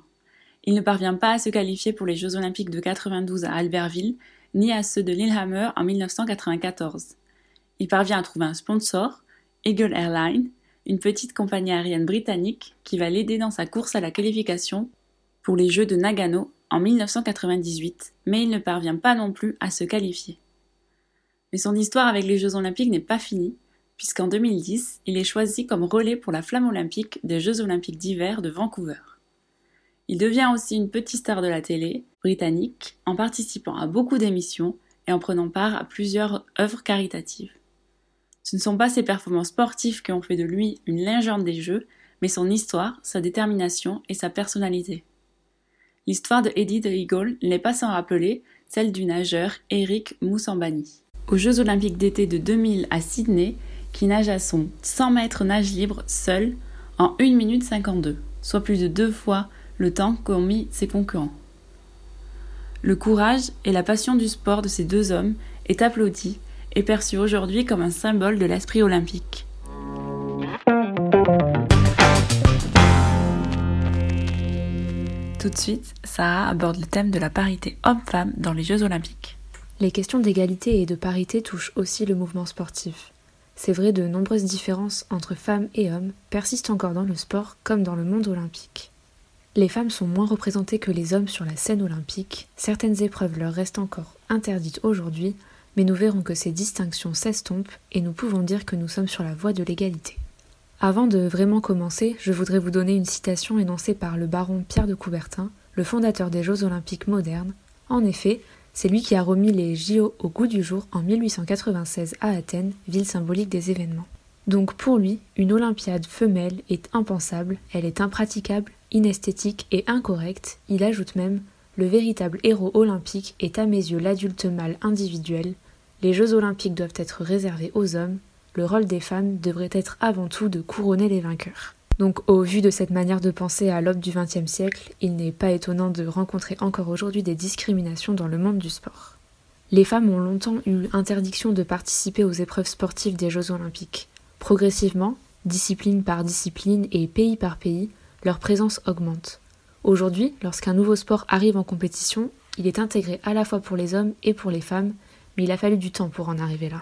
Il 0.63 0.75
ne 0.75 0.81
parvient 0.81 1.15
pas 1.15 1.31
à 1.31 1.39
se 1.39 1.49
qualifier 1.49 1.91
pour 1.91 2.05
les 2.05 2.15
Jeux 2.15 2.35
olympiques 2.35 2.69
de 2.69 2.79
92 2.79 3.45
à 3.45 3.53
Albertville, 3.53 4.15
ni 4.53 4.71
à 4.71 4.83
ceux 4.83 5.01
de 5.01 5.11
Lillehammer 5.11 5.69
en 5.75 5.83
1994. 5.83 7.15
Il 7.79 7.87
parvient 7.87 8.19
à 8.19 8.23
trouver 8.23 8.45
un 8.45 8.53
sponsor, 8.53 9.23
Eagle 9.65 9.93
Airline, 9.93 10.51
une 10.85 10.99
petite 10.99 11.33
compagnie 11.33 11.71
aérienne 11.71 12.05
britannique 12.05 12.75
qui 12.83 12.97
va 12.97 13.09
l'aider 13.09 13.37
dans 13.37 13.51
sa 13.51 13.65
course 13.65 13.95
à 13.95 14.01
la 14.01 14.11
qualification 14.11 14.89
pour 15.41 15.55
les 15.55 15.69
Jeux 15.69 15.85
de 15.85 15.95
Nagano 15.95 16.51
en 16.69 16.79
1998, 16.79 18.13
mais 18.25 18.43
il 18.43 18.49
ne 18.49 18.59
parvient 18.59 18.97
pas 18.97 19.15
non 19.15 19.31
plus 19.31 19.57
à 19.59 19.71
se 19.71 19.83
qualifier. 19.83 20.37
Mais 21.51 21.57
son 21.57 21.75
histoire 21.75 22.07
avec 22.07 22.23
les 22.23 22.37
Jeux 22.37 22.55
olympiques 22.55 22.89
n'est 22.89 22.99
pas 22.99 23.19
finie, 23.19 23.55
puisqu'en 24.01 24.27
2010, 24.27 25.01
il 25.05 25.15
est 25.15 25.23
choisi 25.23 25.67
comme 25.67 25.83
relais 25.83 26.15
pour 26.15 26.33
la 26.33 26.41
flamme 26.41 26.67
olympique 26.67 27.19
des 27.23 27.39
Jeux 27.39 27.61
olympiques 27.61 27.99
d'hiver 27.99 28.41
de 28.41 28.49
Vancouver. 28.49 28.97
Il 30.07 30.17
devient 30.17 30.49
aussi 30.51 30.75
une 30.75 30.89
petite 30.89 31.19
star 31.19 31.43
de 31.43 31.47
la 31.47 31.61
télé 31.61 32.03
britannique 32.23 32.97
en 33.05 33.15
participant 33.15 33.75
à 33.75 33.85
beaucoup 33.85 34.17
d'émissions 34.17 34.75
et 35.07 35.11
en 35.11 35.19
prenant 35.19 35.49
part 35.49 35.75
à 35.75 35.83
plusieurs 35.83 36.47
œuvres 36.59 36.81
caritatives. 36.81 37.51
Ce 38.41 38.55
ne 38.55 38.61
sont 38.61 38.75
pas 38.75 38.89
ses 38.89 39.03
performances 39.03 39.49
sportives 39.49 40.01
qui 40.01 40.11
ont 40.11 40.23
fait 40.23 40.35
de 40.35 40.45
lui 40.45 40.81
une 40.87 41.05
légende 41.05 41.43
des 41.43 41.61
Jeux, 41.61 41.85
mais 42.23 42.27
son 42.27 42.49
histoire, 42.49 42.99
sa 43.03 43.21
détermination 43.21 44.01
et 44.09 44.15
sa 44.15 44.31
personnalité. 44.31 45.03
L'histoire 46.07 46.41
de 46.41 46.51
Eddie 46.55 46.81
the 46.81 46.87
Eagle 46.87 47.37
n'est 47.43 47.59
pas 47.59 47.75
sans 47.75 47.91
rappeler 47.91 48.41
celle 48.67 48.91
du 48.91 49.05
nageur 49.05 49.51
Eric 49.69 50.15
Moussambani. 50.21 51.03
Aux 51.27 51.37
Jeux 51.37 51.59
olympiques 51.59 51.99
d'été 51.99 52.25
de 52.25 52.39
2000 52.39 52.87
à 52.89 52.99
Sydney, 52.99 53.57
qui 53.91 54.07
nage 54.07 54.29
à 54.29 54.39
son 54.39 54.67
100 54.81 55.11
mètres 55.11 55.43
nage 55.43 55.71
libre 55.71 56.03
seul 56.07 56.55
en 56.97 57.15
1 57.19 57.35
minute 57.35 57.63
52, 57.63 58.17
soit 58.41 58.63
plus 58.63 58.79
de 58.79 58.87
deux 58.87 59.11
fois 59.11 59.47
le 59.77 59.93
temps 59.93 60.15
qu'ont 60.23 60.41
mis 60.41 60.67
ses 60.71 60.87
concurrents. 60.87 61.33
Le 62.81 62.95
courage 62.95 63.51
et 63.65 63.71
la 63.71 63.83
passion 63.83 64.15
du 64.15 64.27
sport 64.27 64.61
de 64.61 64.67
ces 64.67 64.83
deux 64.83 65.11
hommes 65.11 65.35
est 65.67 65.81
applaudi 65.81 66.39
et 66.73 66.83
perçu 66.83 67.17
aujourd'hui 67.17 67.65
comme 67.65 67.81
un 67.81 67.91
symbole 67.91 68.39
de 68.39 68.45
l'esprit 68.45 68.81
olympique. 68.81 69.45
Tout 75.39 75.49
de 75.49 75.57
suite, 75.57 75.95
Sarah 76.03 76.49
aborde 76.49 76.77
le 76.77 76.85
thème 76.85 77.09
de 77.09 77.17
la 77.17 77.31
parité 77.31 77.77
homme-femme 77.83 78.31
dans 78.37 78.53
les 78.53 78.63
Jeux 78.63 78.83
olympiques. 78.83 79.37
Les 79.79 79.89
questions 79.89 80.19
d'égalité 80.19 80.81
et 80.81 80.85
de 80.85 80.93
parité 80.93 81.41
touchent 81.41 81.71
aussi 81.75 82.05
le 82.05 82.13
mouvement 82.13 82.45
sportif. 82.45 83.11
C'est 83.55 83.73
vrai, 83.73 83.91
de 83.91 84.07
nombreuses 84.07 84.45
différences 84.45 85.05
entre 85.09 85.35
femmes 85.35 85.69
et 85.75 85.91
hommes 85.91 86.13
persistent 86.29 86.69
encore 86.69 86.93
dans 86.93 87.03
le 87.03 87.15
sport 87.15 87.57
comme 87.63 87.83
dans 87.83 87.95
le 87.95 88.03
monde 88.03 88.27
olympique. 88.27 88.91
Les 89.55 89.67
femmes 89.67 89.89
sont 89.89 90.07
moins 90.07 90.25
représentées 90.25 90.79
que 90.79 90.91
les 90.91 91.13
hommes 91.13 91.27
sur 91.27 91.43
la 91.43 91.57
scène 91.57 91.81
olympique, 91.81 92.47
certaines 92.55 93.03
épreuves 93.03 93.37
leur 93.37 93.53
restent 93.53 93.79
encore 93.79 94.15
interdites 94.29 94.79
aujourd'hui, 94.83 95.35
mais 95.75 95.83
nous 95.83 95.95
verrons 95.95 96.21
que 96.21 96.35
ces 96.35 96.51
distinctions 96.51 97.13
s'estompent 97.13 97.71
et 97.91 98.01
nous 98.01 98.13
pouvons 98.13 98.39
dire 98.39 98.65
que 98.65 98.75
nous 98.75 98.87
sommes 98.87 99.09
sur 99.09 99.23
la 99.23 99.33
voie 99.33 99.53
de 99.53 99.63
l'égalité. 99.63 100.17
Avant 100.79 101.05
de 101.05 101.19
vraiment 101.19 101.61
commencer, 101.61 102.15
je 102.19 102.31
voudrais 102.31 102.59
vous 102.59 102.71
donner 102.71 102.95
une 102.95 103.05
citation 103.05 103.59
énoncée 103.59 103.93
par 103.93 104.17
le 104.17 104.25
baron 104.25 104.65
Pierre 104.67 104.87
de 104.87 104.95
Coubertin, 104.95 105.51
le 105.73 105.83
fondateur 105.83 106.29
des 106.29 106.43
Jeux 106.43 106.63
olympiques 106.63 107.07
modernes. 107.07 107.53
En 107.89 108.03
effet, 108.03 108.41
c'est 108.73 108.89
lui 108.89 109.01
qui 109.01 109.15
a 109.15 109.23
remis 109.23 109.51
les 109.51 109.75
JO 109.75 110.13
au 110.19 110.29
goût 110.29 110.47
du 110.47 110.63
jour 110.63 110.87
en 110.91 111.01
1896 111.01 112.15
à 112.21 112.29
Athènes, 112.29 112.73
ville 112.87 113.05
symbolique 113.05 113.49
des 113.49 113.71
événements. 113.71 114.07
Donc 114.47 114.73
pour 114.73 114.97
lui, 114.97 115.19
une 115.37 115.53
Olympiade 115.53 116.05
femelle 116.05 116.61
est 116.69 116.89
impensable, 116.93 117.57
elle 117.73 117.85
est 117.85 118.01
impraticable, 118.01 118.71
inesthétique 118.91 119.67
et 119.71 119.83
incorrecte. 119.87 120.59
Il 120.69 120.83
ajoute 120.83 121.15
même 121.15 121.41
Le 121.77 121.85
véritable 121.85 122.39
héros 122.43 122.71
olympique 122.73 123.35
est 123.39 123.59
à 123.59 123.65
mes 123.65 123.77
yeux 123.77 123.99
l'adulte 123.99 124.45
mâle 124.45 124.77
individuel. 124.81 125.53
Les 126.01 126.13
Jeux 126.13 126.33
olympiques 126.33 126.73
doivent 126.73 126.93
être 126.95 127.23
réservés 127.23 127.71
aux 127.75 127.95
hommes, 127.95 128.17
le 128.53 128.65
rôle 128.65 128.85
des 128.85 128.99
femmes 128.99 129.37
devrait 129.37 129.69
être 129.71 129.97
avant 130.01 130.27
tout 130.27 130.49
de 130.49 130.59
couronner 130.59 131.07
les 131.07 131.21
vainqueurs. 131.21 131.75
Donc 132.01 132.27
au 132.27 132.41
vu 132.41 132.61
de 132.61 132.71
cette 132.71 132.89
manière 132.89 133.21
de 133.21 133.29
penser 133.29 133.69
à 133.69 133.79
l'aube 133.79 133.99
du 133.99 134.09
XXe 134.09 134.51
siècle, 134.51 134.91
il 135.01 135.15
n'est 135.15 135.31
pas 135.31 135.51
étonnant 135.51 135.91
de 135.91 136.03
rencontrer 136.03 136.57
encore 136.59 136.89
aujourd'hui 136.89 137.21
des 137.21 137.35
discriminations 137.35 138.13
dans 138.13 138.27
le 138.27 138.39
monde 138.39 138.57
du 138.57 138.71
sport. 138.71 139.17
Les 139.69 139.83
femmes 139.83 140.09
ont 140.09 140.17
longtemps 140.17 140.55
eu 140.65 140.87
interdiction 140.93 141.51
de 141.51 141.61
participer 141.61 142.23
aux 142.23 142.31
épreuves 142.31 142.65
sportives 142.65 143.17
des 143.17 143.29
Jeux 143.29 143.51
olympiques. 143.51 144.09
Progressivement, 144.39 145.15
discipline 145.45 146.03
par 146.03 146.23
discipline 146.23 146.87
et 146.91 147.05
pays 147.05 147.37
par 147.37 147.57
pays, 147.57 147.91
leur 148.23 148.39
présence 148.39 148.81
augmente. 148.87 149.39
Aujourd'hui, 149.83 150.33
lorsqu'un 150.41 150.73
nouveau 150.73 150.95
sport 150.95 151.25
arrive 151.27 151.55
en 151.55 151.63
compétition, 151.63 152.31
il 152.57 152.65
est 152.65 152.79
intégré 152.79 153.19
à 153.23 153.35
la 153.35 153.45
fois 153.45 153.59
pour 153.59 153.77
les 153.77 153.93
hommes 153.93 154.13
et 154.23 154.33
pour 154.33 154.49
les 154.49 154.61
femmes, 154.61 154.95
mais 155.37 155.43
il 155.43 155.51
a 155.51 155.57
fallu 155.57 155.77
du 155.77 155.91
temps 155.91 156.09
pour 156.09 156.29
en 156.29 156.39
arriver 156.39 156.69
là. 156.69 156.81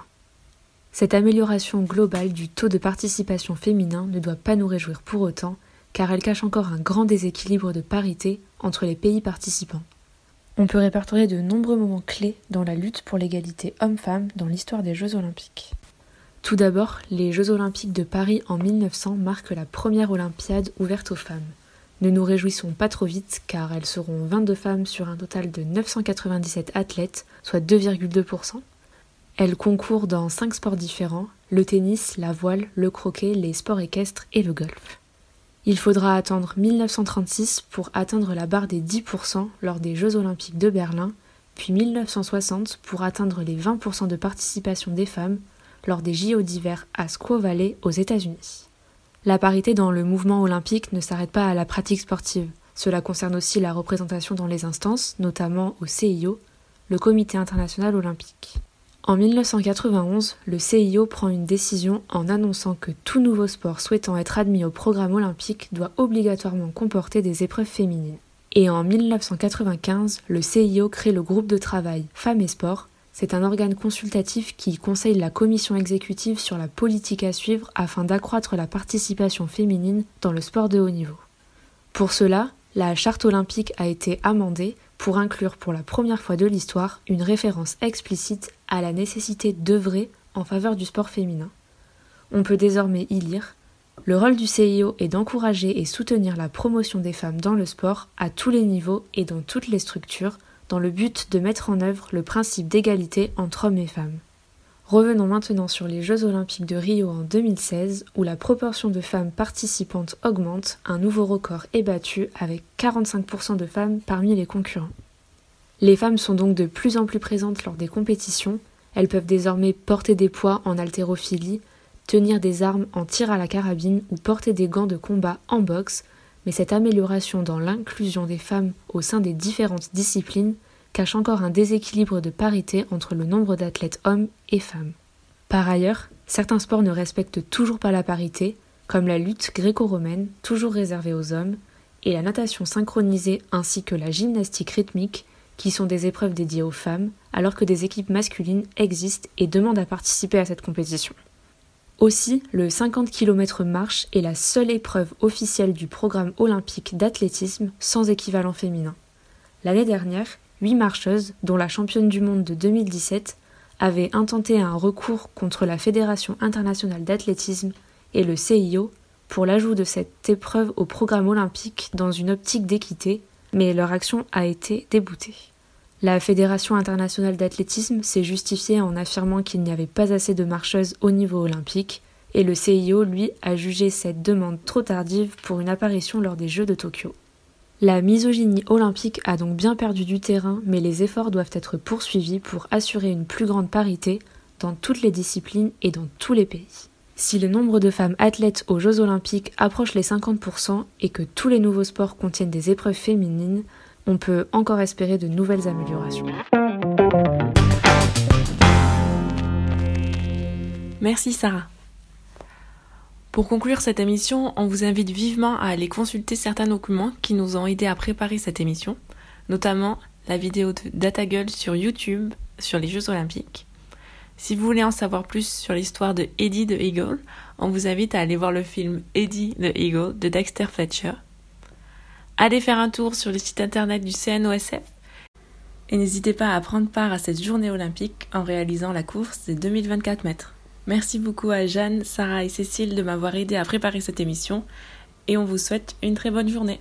Cette 0.99 1.13
amélioration 1.13 1.81
globale 1.83 2.33
du 2.33 2.49
taux 2.49 2.67
de 2.67 2.77
participation 2.77 3.55
féminin 3.55 4.05
ne 4.11 4.19
doit 4.19 4.35
pas 4.35 4.57
nous 4.57 4.67
réjouir 4.67 5.01
pour 5.01 5.21
autant, 5.21 5.55
car 5.93 6.11
elle 6.11 6.21
cache 6.21 6.43
encore 6.43 6.73
un 6.73 6.77
grand 6.77 7.05
déséquilibre 7.05 7.71
de 7.71 7.79
parité 7.79 8.41
entre 8.59 8.85
les 8.85 8.97
pays 8.97 9.21
participants. 9.21 9.81
On 10.57 10.67
peut 10.67 10.77
répertorier 10.77 11.25
de 11.25 11.39
nombreux 11.39 11.77
moments 11.77 12.03
clés 12.05 12.35
dans 12.49 12.65
la 12.65 12.75
lutte 12.75 13.03
pour 13.03 13.17
l'égalité 13.17 13.75
homme-femme 13.79 14.27
dans 14.35 14.47
l'histoire 14.47 14.83
des 14.83 14.93
Jeux 14.93 15.15
olympiques. 15.15 15.71
Tout 16.41 16.57
d'abord, 16.57 16.99
les 17.11 17.31
Jeux 17.31 17.49
olympiques 17.49 17.93
de 17.93 18.03
Paris 18.03 18.43
en 18.49 18.57
1900 18.57 19.15
marquent 19.15 19.51
la 19.51 19.63
première 19.63 20.11
Olympiade 20.11 20.73
ouverte 20.81 21.13
aux 21.13 21.15
femmes. 21.15 21.39
Ne 22.01 22.09
nous 22.09 22.25
réjouissons 22.25 22.71
pas 22.71 22.89
trop 22.89 23.05
vite 23.05 23.41
car 23.47 23.71
elles 23.71 23.85
seront 23.85 24.25
22 24.25 24.53
femmes 24.53 24.85
sur 24.85 25.07
un 25.07 25.15
total 25.15 25.49
de 25.49 25.63
997 25.63 26.71
athlètes, 26.75 27.25
soit 27.41 27.61
2,2%. 27.61 28.59
Elle 29.39 29.55
concourt 29.55 30.07
dans 30.07 30.27
cinq 30.27 30.53
sports 30.53 30.75
différents 30.75 31.27
le 31.49 31.63
tennis, 31.63 32.17
la 32.17 32.33
voile, 32.33 32.67
le 32.75 32.91
croquet, 32.91 33.33
les 33.33 33.53
sports 33.53 33.79
équestres 33.79 34.27
et 34.33 34.43
le 34.43 34.51
golf. 34.51 34.99
Il 35.65 35.79
faudra 35.79 36.17
attendre 36.17 36.55
1936 36.57 37.61
pour 37.71 37.89
atteindre 37.93 38.33
la 38.33 38.47
barre 38.47 38.67
des 38.67 38.81
10% 38.81 39.47
lors 39.61 39.79
des 39.79 39.95
Jeux 39.95 40.17
olympiques 40.17 40.57
de 40.57 40.69
Berlin, 40.69 41.13
puis 41.55 41.71
1960 41.71 42.81
pour 42.83 43.01
atteindre 43.01 43.41
les 43.41 43.55
20% 43.55 44.07
de 44.07 44.17
participation 44.17 44.91
des 44.91 45.05
femmes 45.05 45.39
lors 45.87 46.01
des 46.01 46.13
JO 46.13 46.41
d'hiver 46.41 46.85
à 46.93 47.07
Squaw 47.07 47.39
Valley 47.39 47.77
aux 47.81 47.91
États-Unis. 47.91 48.67
La 49.23 49.39
parité 49.39 49.73
dans 49.73 49.91
le 49.91 50.03
mouvement 50.03 50.41
olympique 50.41 50.91
ne 50.91 50.99
s'arrête 50.99 51.31
pas 51.31 51.47
à 51.47 51.53
la 51.53 51.63
pratique 51.63 52.01
sportive. 52.01 52.51
Cela 52.75 52.99
concerne 52.99 53.37
aussi 53.37 53.61
la 53.61 53.71
représentation 53.71 54.35
dans 54.35 54.47
les 54.47 54.65
instances, 54.65 55.15
notamment 55.17 55.77
au 55.79 55.85
CIO, 55.85 56.41
le 56.89 56.99
Comité 56.99 57.37
international 57.37 57.95
olympique. 57.95 58.59
En 59.03 59.17
1991, 59.17 60.35
le 60.45 60.59
CIO 60.59 61.05
prend 61.05 61.29
une 61.29 61.45
décision 61.45 62.03
en 62.09 62.27
annonçant 62.27 62.75
que 62.75 62.91
tout 63.05 63.19
nouveau 63.19 63.47
sport 63.47 63.81
souhaitant 63.81 64.17
être 64.17 64.37
admis 64.37 64.65
au 64.65 64.69
programme 64.69 65.13
olympique 65.13 65.69
doit 65.71 65.91
obligatoirement 65.97 66.69
comporter 66.69 67.21
des 67.21 67.43
épreuves 67.43 67.65
féminines. 67.65 68.17
Et 68.51 68.69
en 68.69 68.83
1995, 68.83 70.21
le 70.27 70.41
CIO 70.41 70.89
crée 70.89 71.11
le 71.11 71.23
groupe 71.23 71.47
de 71.47 71.57
travail 71.57 72.05
Femmes 72.13 72.41
et 72.41 72.47
Sport. 72.47 72.87
C'est 73.13 73.33
un 73.33 73.43
organe 73.43 73.75
consultatif 73.75 74.55
qui 74.57 74.77
conseille 74.77 75.17
la 75.17 75.29
commission 75.29 75.75
exécutive 75.75 76.39
sur 76.39 76.57
la 76.57 76.67
politique 76.67 77.23
à 77.23 77.33
suivre 77.33 77.71
afin 77.75 78.03
d'accroître 78.03 78.55
la 78.55 78.67
participation 78.67 79.47
féminine 79.47 80.03
dans 80.21 80.31
le 80.31 80.41
sport 80.41 80.69
de 80.69 80.79
haut 80.79 80.89
niveau. 80.89 81.17
Pour 81.93 82.11
cela, 82.11 82.51
la 82.75 82.93
charte 82.95 83.25
olympique 83.25 83.73
a 83.77 83.87
été 83.87 84.19
amendée 84.23 84.75
pour 84.97 85.17
inclure 85.17 85.57
pour 85.57 85.73
la 85.73 85.81
première 85.81 86.21
fois 86.21 86.35
de 86.35 86.45
l'histoire 86.45 87.01
une 87.07 87.23
référence 87.23 87.77
explicite 87.81 88.51
à 88.69 88.81
la 88.81 88.93
nécessité 88.93 89.53
d'œuvrer 89.53 90.09
en 90.35 90.45
faveur 90.45 90.75
du 90.75 90.85
sport 90.85 91.09
féminin. 91.09 91.49
On 92.31 92.43
peut 92.43 92.57
désormais 92.57 93.07
y 93.09 93.19
lire 93.19 93.55
Le 94.05 94.17
rôle 94.17 94.35
du 94.35 94.47
CIO 94.47 94.95
est 94.99 95.09
d'encourager 95.09 95.79
et 95.79 95.85
soutenir 95.85 96.37
la 96.37 96.47
promotion 96.47 96.99
des 96.99 97.13
femmes 97.13 97.41
dans 97.41 97.55
le 97.55 97.65
sport 97.65 98.07
à 98.17 98.29
tous 98.29 98.49
les 98.49 98.63
niveaux 98.63 99.05
et 99.13 99.25
dans 99.25 99.41
toutes 99.41 99.67
les 99.67 99.79
structures 99.79 100.37
dans 100.69 100.79
le 100.79 100.91
but 100.91 101.31
de 101.31 101.39
mettre 101.39 101.69
en 101.69 101.81
œuvre 101.81 102.07
le 102.11 102.21
principe 102.21 102.67
d'égalité 102.67 103.31
entre 103.35 103.65
hommes 103.65 103.77
et 103.77 103.87
femmes. 103.87 104.19
Revenons 104.85 105.27
maintenant 105.27 105.67
sur 105.67 105.87
les 105.87 106.01
Jeux 106.01 106.23
olympiques 106.23 106.65
de 106.65 106.75
Rio 106.75 107.09
en 107.09 107.21
2016 107.21 108.05
où 108.15 108.23
la 108.23 108.35
proportion 108.35 108.89
de 108.89 109.01
femmes 109.01 109.31
participantes 109.31 110.15
augmente, 110.23 110.79
un 110.85 110.97
nouveau 110.97 111.25
record 111.25 111.67
est 111.73 111.83
battu 111.83 112.29
avec 112.39 112.63
45% 112.79 113.55
de 113.55 113.67
femmes 113.67 113.99
parmi 113.99 114.35
les 114.35 114.47
concurrents. 114.47 114.89
Les 115.81 115.95
femmes 115.95 116.17
sont 116.17 116.33
donc 116.33 116.55
de 116.55 116.65
plus 116.65 116.97
en 116.97 117.05
plus 117.05 117.19
présentes 117.19 117.63
lors 117.63 117.75
des 117.75 117.87
compétitions, 117.87 118.59
elles 118.95 119.07
peuvent 119.07 119.25
désormais 119.25 119.73
porter 119.73 120.15
des 120.15 120.29
poids 120.29 120.61
en 120.65 120.77
haltérophilie, 120.77 121.61
tenir 122.07 122.39
des 122.39 122.63
armes 122.63 122.87
en 122.93 123.05
tir 123.05 123.31
à 123.31 123.37
la 123.37 123.47
carabine 123.47 124.01
ou 124.09 124.15
porter 124.15 124.51
des 124.51 124.67
gants 124.67 124.87
de 124.87 124.97
combat 124.97 125.37
en 125.47 125.59
boxe, 125.59 126.03
mais 126.45 126.51
cette 126.51 126.73
amélioration 126.73 127.43
dans 127.43 127.59
l'inclusion 127.59 128.25
des 128.25 128.37
femmes 128.37 128.73
au 128.89 129.01
sein 129.01 129.19
des 129.19 129.33
différentes 129.33 129.89
disciplines 129.93 130.55
cache 130.91 131.15
encore 131.15 131.43
un 131.43 131.49
déséquilibre 131.49 132.19
de 132.19 132.29
parité 132.29 132.85
entre 132.91 133.15
le 133.15 133.25
nombre 133.25 133.55
d'athlètes 133.55 134.01
hommes 134.05 134.27
et 134.49 134.59
femmes. 134.59 134.93
Par 135.47 135.69
ailleurs, 135.69 136.09
certains 136.25 136.59
sports 136.59 136.81
ne 136.81 136.91
respectent 136.91 137.47
toujours 137.49 137.79
pas 137.79 137.91
la 137.91 138.03
parité, 138.03 138.57
comme 138.87 139.07
la 139.07 139.19
lutte 139.19 139.51
gréco-romaine, 139.53 140.27
toujours 140.41 140.73
réservée 140.73 141.13
aux 141.13 141.31
hommes, 141.31 141.57
et 142.03 142.13
la 142.13 142.21
natation 142.21 142.65
synchronisée 142.65 143.41
ainsi 143.51 143.83
que 143.83 143.95
la 143.95 144.09
gymnastique 144.09 144.71
rythmique, 144.71 145.25
qui 145.59 145.71
sont 145.71 145.85
des 145.85 146.07
épreuves 146.07 146.33
dédiées 146.33 146.63
aux 146.63 146.71
femmes, 146.71 147.11
alors 147.33 147.53
que 147.53 147.65
des 147.65 147.83
équipes 147.83 148.09
masculines 148.09 148.63
existent 148.77 149.29
et 149.37 149.45
demandent 149.45 149.77
à 149.77 149.85
participer 149.85 150.39
à 150.39 150.45
cette 150.45 150.61
compétition. 150.61 151.13
Aussi, 151.99 152.41
le 152.53 152.69
50 152.69 153.11
km 153.11 153.65
marche 153.65 154.07
est 154.13 154.21
la 154.21 154.35
seule 154.35 154.71
épreuve 154.71 155.13
officielle 155.19 155.73
du 155.73 155.87
programme 155.87 156.31
olympique 156.37 156.95
d'athlétisme 156.95 157.71
sans 157.77 158.09
équivalent 158.09 158.53
féminin. 158.53 158.95
L'année 159.65 159.83
dernière, 159.83 160.39
huit 160.61 160.75
marcheuses, 160.75 161.33
dont 161.43 161.57
la 161.57 161.67
championne 161.67 162.07
du 162.07 162.21
monde 162.21 162.45
de 162.45 162.53
2017, 162.53 163.35
avaient 163.81 164.09
intenté 164.13 164.61
un 164.61 164.75
recours 164.75 165.29
contre 165.33 165.65
la 165.65 165.77
Fédération 165.77 166.37
internationale 166.39 167.03
d'athlétisme 167.03 167.73
et 168.13 168.23
le 168.23 168.37
CIO 168.37 168.91
pour 169.27 169.45
l'ajout 169.45 169.75
de 169.75 169.83
cette 169.83 170.29
épreuve 170.29 170.71
au 170.77 170.85
programme 170.85 171.27
olympique 171.27 171.91
dans 171.93 172.11
une 172.13 172.31
optique 172.31 172.65
d'équité, 172.65 173.21
mais 173.51 173.73
leur 173.73 173.91
action 173.91 174.25
a 174.31 174.45
été 174.45 174.87
déboutée. 174.89 175.35
La 176.01 176.21
Fédération 176.21 176.75
internationale 176.75 177.35
d'athlétisme 177.35 178.03
s'est 178.03 178.23
justifiée 178.23 178.79
en 178.79 178.95
affirmant 178.95 179.43
qu'il 179.43 179.61
n'y 179.61 179.71
avait 179.71 179.85
pas 179.85 180.13
assez 180.13 180.33
de 180.33 180.45
marcheuses 180.45 180.95
au 181.01 181.11
niveau 181.11 181.39
olympique, 181.39 182.01
et 182.33 182.43
le 182.43 182.55
CIO, 182.55 183.03
lui, 183.03 183.31
a 183.41 183.57
jugé 183.57 183.89
cette 183.89 184.21
demande 184.21 184.63
trop 184.63 184.81
tardive 184.81 185.35
pour 185.43 185.59
une 185.59 185.67
apparition 185.67 186.21
lors 186.21 186.37
des 186.37 186.47
Jeux 186.47 186.65
de 186.65 186.75
Tokyo. 186.75 187.13
La 187.81 188.01
misogynie 188.01 188.63
olympique 188.67 189.19
a 189.25 189.35
donc 189.35 189.57
bien 189.57 189.75
perdu 189.75 190.05
du 190.05 190.21
terrain, 190.21 190.61
mais 190.65 190.79
les 190.79 191.03
efforts 191.03 191.31
doivent 191.31 191.49
être 191.51 191.75
poursuivis 191.75 192.39
pour 192.39 192.67
assurer 192.71 193.09
une 193.09 193.25
plus 193.25 193.45
grande 193.45 193.69
parité 193.69 194.19
dans 194.59 194.75
toutes 194.75 195.01
les 195.01 195.11
disciplines 195.11 195.71
et 195.81 195.91
dans 195.91 196.07
tous 196.17 196.33
les 196.33 196.45
pays. 196.45 196.89
Si 197.15 197.39
le 197.39 197.49
nombre 197.49 197.81
de 197.81 197.89
femmes 197.89 198.15
athlètes 198.19 198.63
aux 198.67 198.79
Jeux 198.79 199.01
olympiques 199.01 199.51
approche 199.57 199.93
les 199.93 200.03
50% 200.03 200.85
et 201.01 201.09
que 201.09 201.23
tous 201.23 201.49
les 201.49 201.59
nouveaux 201.59 201.83
sports 201.83 202.15
contiennent 202.15 202.49
des 202.49 202.69
épreuves 202.69 202.93
féminines, 202.93 203.63
on 204.09 204.17
peut 204.17 204.47
encore 204.53 204.79
espérer 204.79 205.19
de 205.19 205.27
nouvelles 205.27 205.67
améliorations. 205.67 206.25
Merci 210.99 211.31
Sarah. 211.31 211.67
Pour 213.31 213.47
conclure 213.47 213.81
cette 213.81 213.99
émission, 213.99 214.51
on 214.55 214.65
vous 214.65 214.83
invite 214.83 215.11
vivement 215.11 215.59
à 215.59 215.67
aller 215.67 215.87
consulter 215.87 216.35
certains 216.35 216.65
documents 216.65 217.11
qui 217.21 217.35
nous 217.35 217.55
ont 217.55 217.67
aidés 217.67 217.85
à 217.85 217.93
préparer 217.93 218.39
cette 218.39 218.59
émission, 218.59 218.97
notamment 219.47 219.99
la 220.27 220.37
vidéo 220.37 220.73
de 220.73 220.81
DataGull 220.91 221.51
sur 221.51 221.75
YouTube 221.75 222.33
sur 222.57 222.79
les 222.79 222.87
Jeux 222.87 223.11
Olympiques. 223.11 223.67
Si 224.37 224.55
vous 224.55 224.65
voulez 224.65 224.83
en 224.83 224.91
savoir 224.91 225.27
plus 225.27 225.47
sur 225.47 225.75
l'histoire 225.75 226.15
de 226.15 226.29
Eddie 226.39 226.65
the 226.65 226.71
Eagle, 226.71 227.19
on 227.59 227.69
vous 227.69 227.85
invite 227.85 228.15
à 228.15 228.21
aller 228.21 228.37
voir 228.37 228.51
le 228.51 228.63
film 228.63 229.03
Eddie 229.13 229.53
the 229.59 229.77
Eagle 229.77 230.17
de 230.17 230.29
Dexter 230.29 230.65
Fletcher 230.65 231.13
Allez 232.41 232.61
faire 232.61 232.79
un 232.79 232.89
tour 232.89 233.15
sur 233.15 233.33
le 233.33 233.37
site 233.37 233.59
internet 233.59 234.01
du 234.01 234.13
CNOSF 234.13 234.79
et 235.89 235.97
n'hésitez 235.97 236.31
pas 236.31 236.55
à 236.55 236.61
prendre 236.61 236.87
part 236.87 237.11
à 237.11 237.17
cette 237.17 237.43
journée 237.43 237.69
olympique 237.69 238.29
en 238.33 238.43
réalisant 238.43 238.93
la 238.93 239.03
course 239.03 239.47
des 239.47 239.55
2024 239.55 240.23
mètres. 240.23 240.53
Merci 240.87 241.19
beaucoup 241.19 241.51
à 241.51 241.65
Jeanne, 241.65 242.05
Sarah 242.05 242.45
et 242.45 242.49
Cécile 242.49 242.95
de 242.95 243.01
m'avoir 243.01 243.35
aidé 243.35 243.57
à 243.57 243.65
préparer 243.65 243.99
cette 243.99 244.21
émission 244.21 244.63
et 245.27 245.35
on 245.35 245.43
vous 245.43 245.57
souhaite 245.57 245.97
une 246.01 246.13
très 246.13 246.31
bonne 246.31 246.47
journée. 246.47 246.79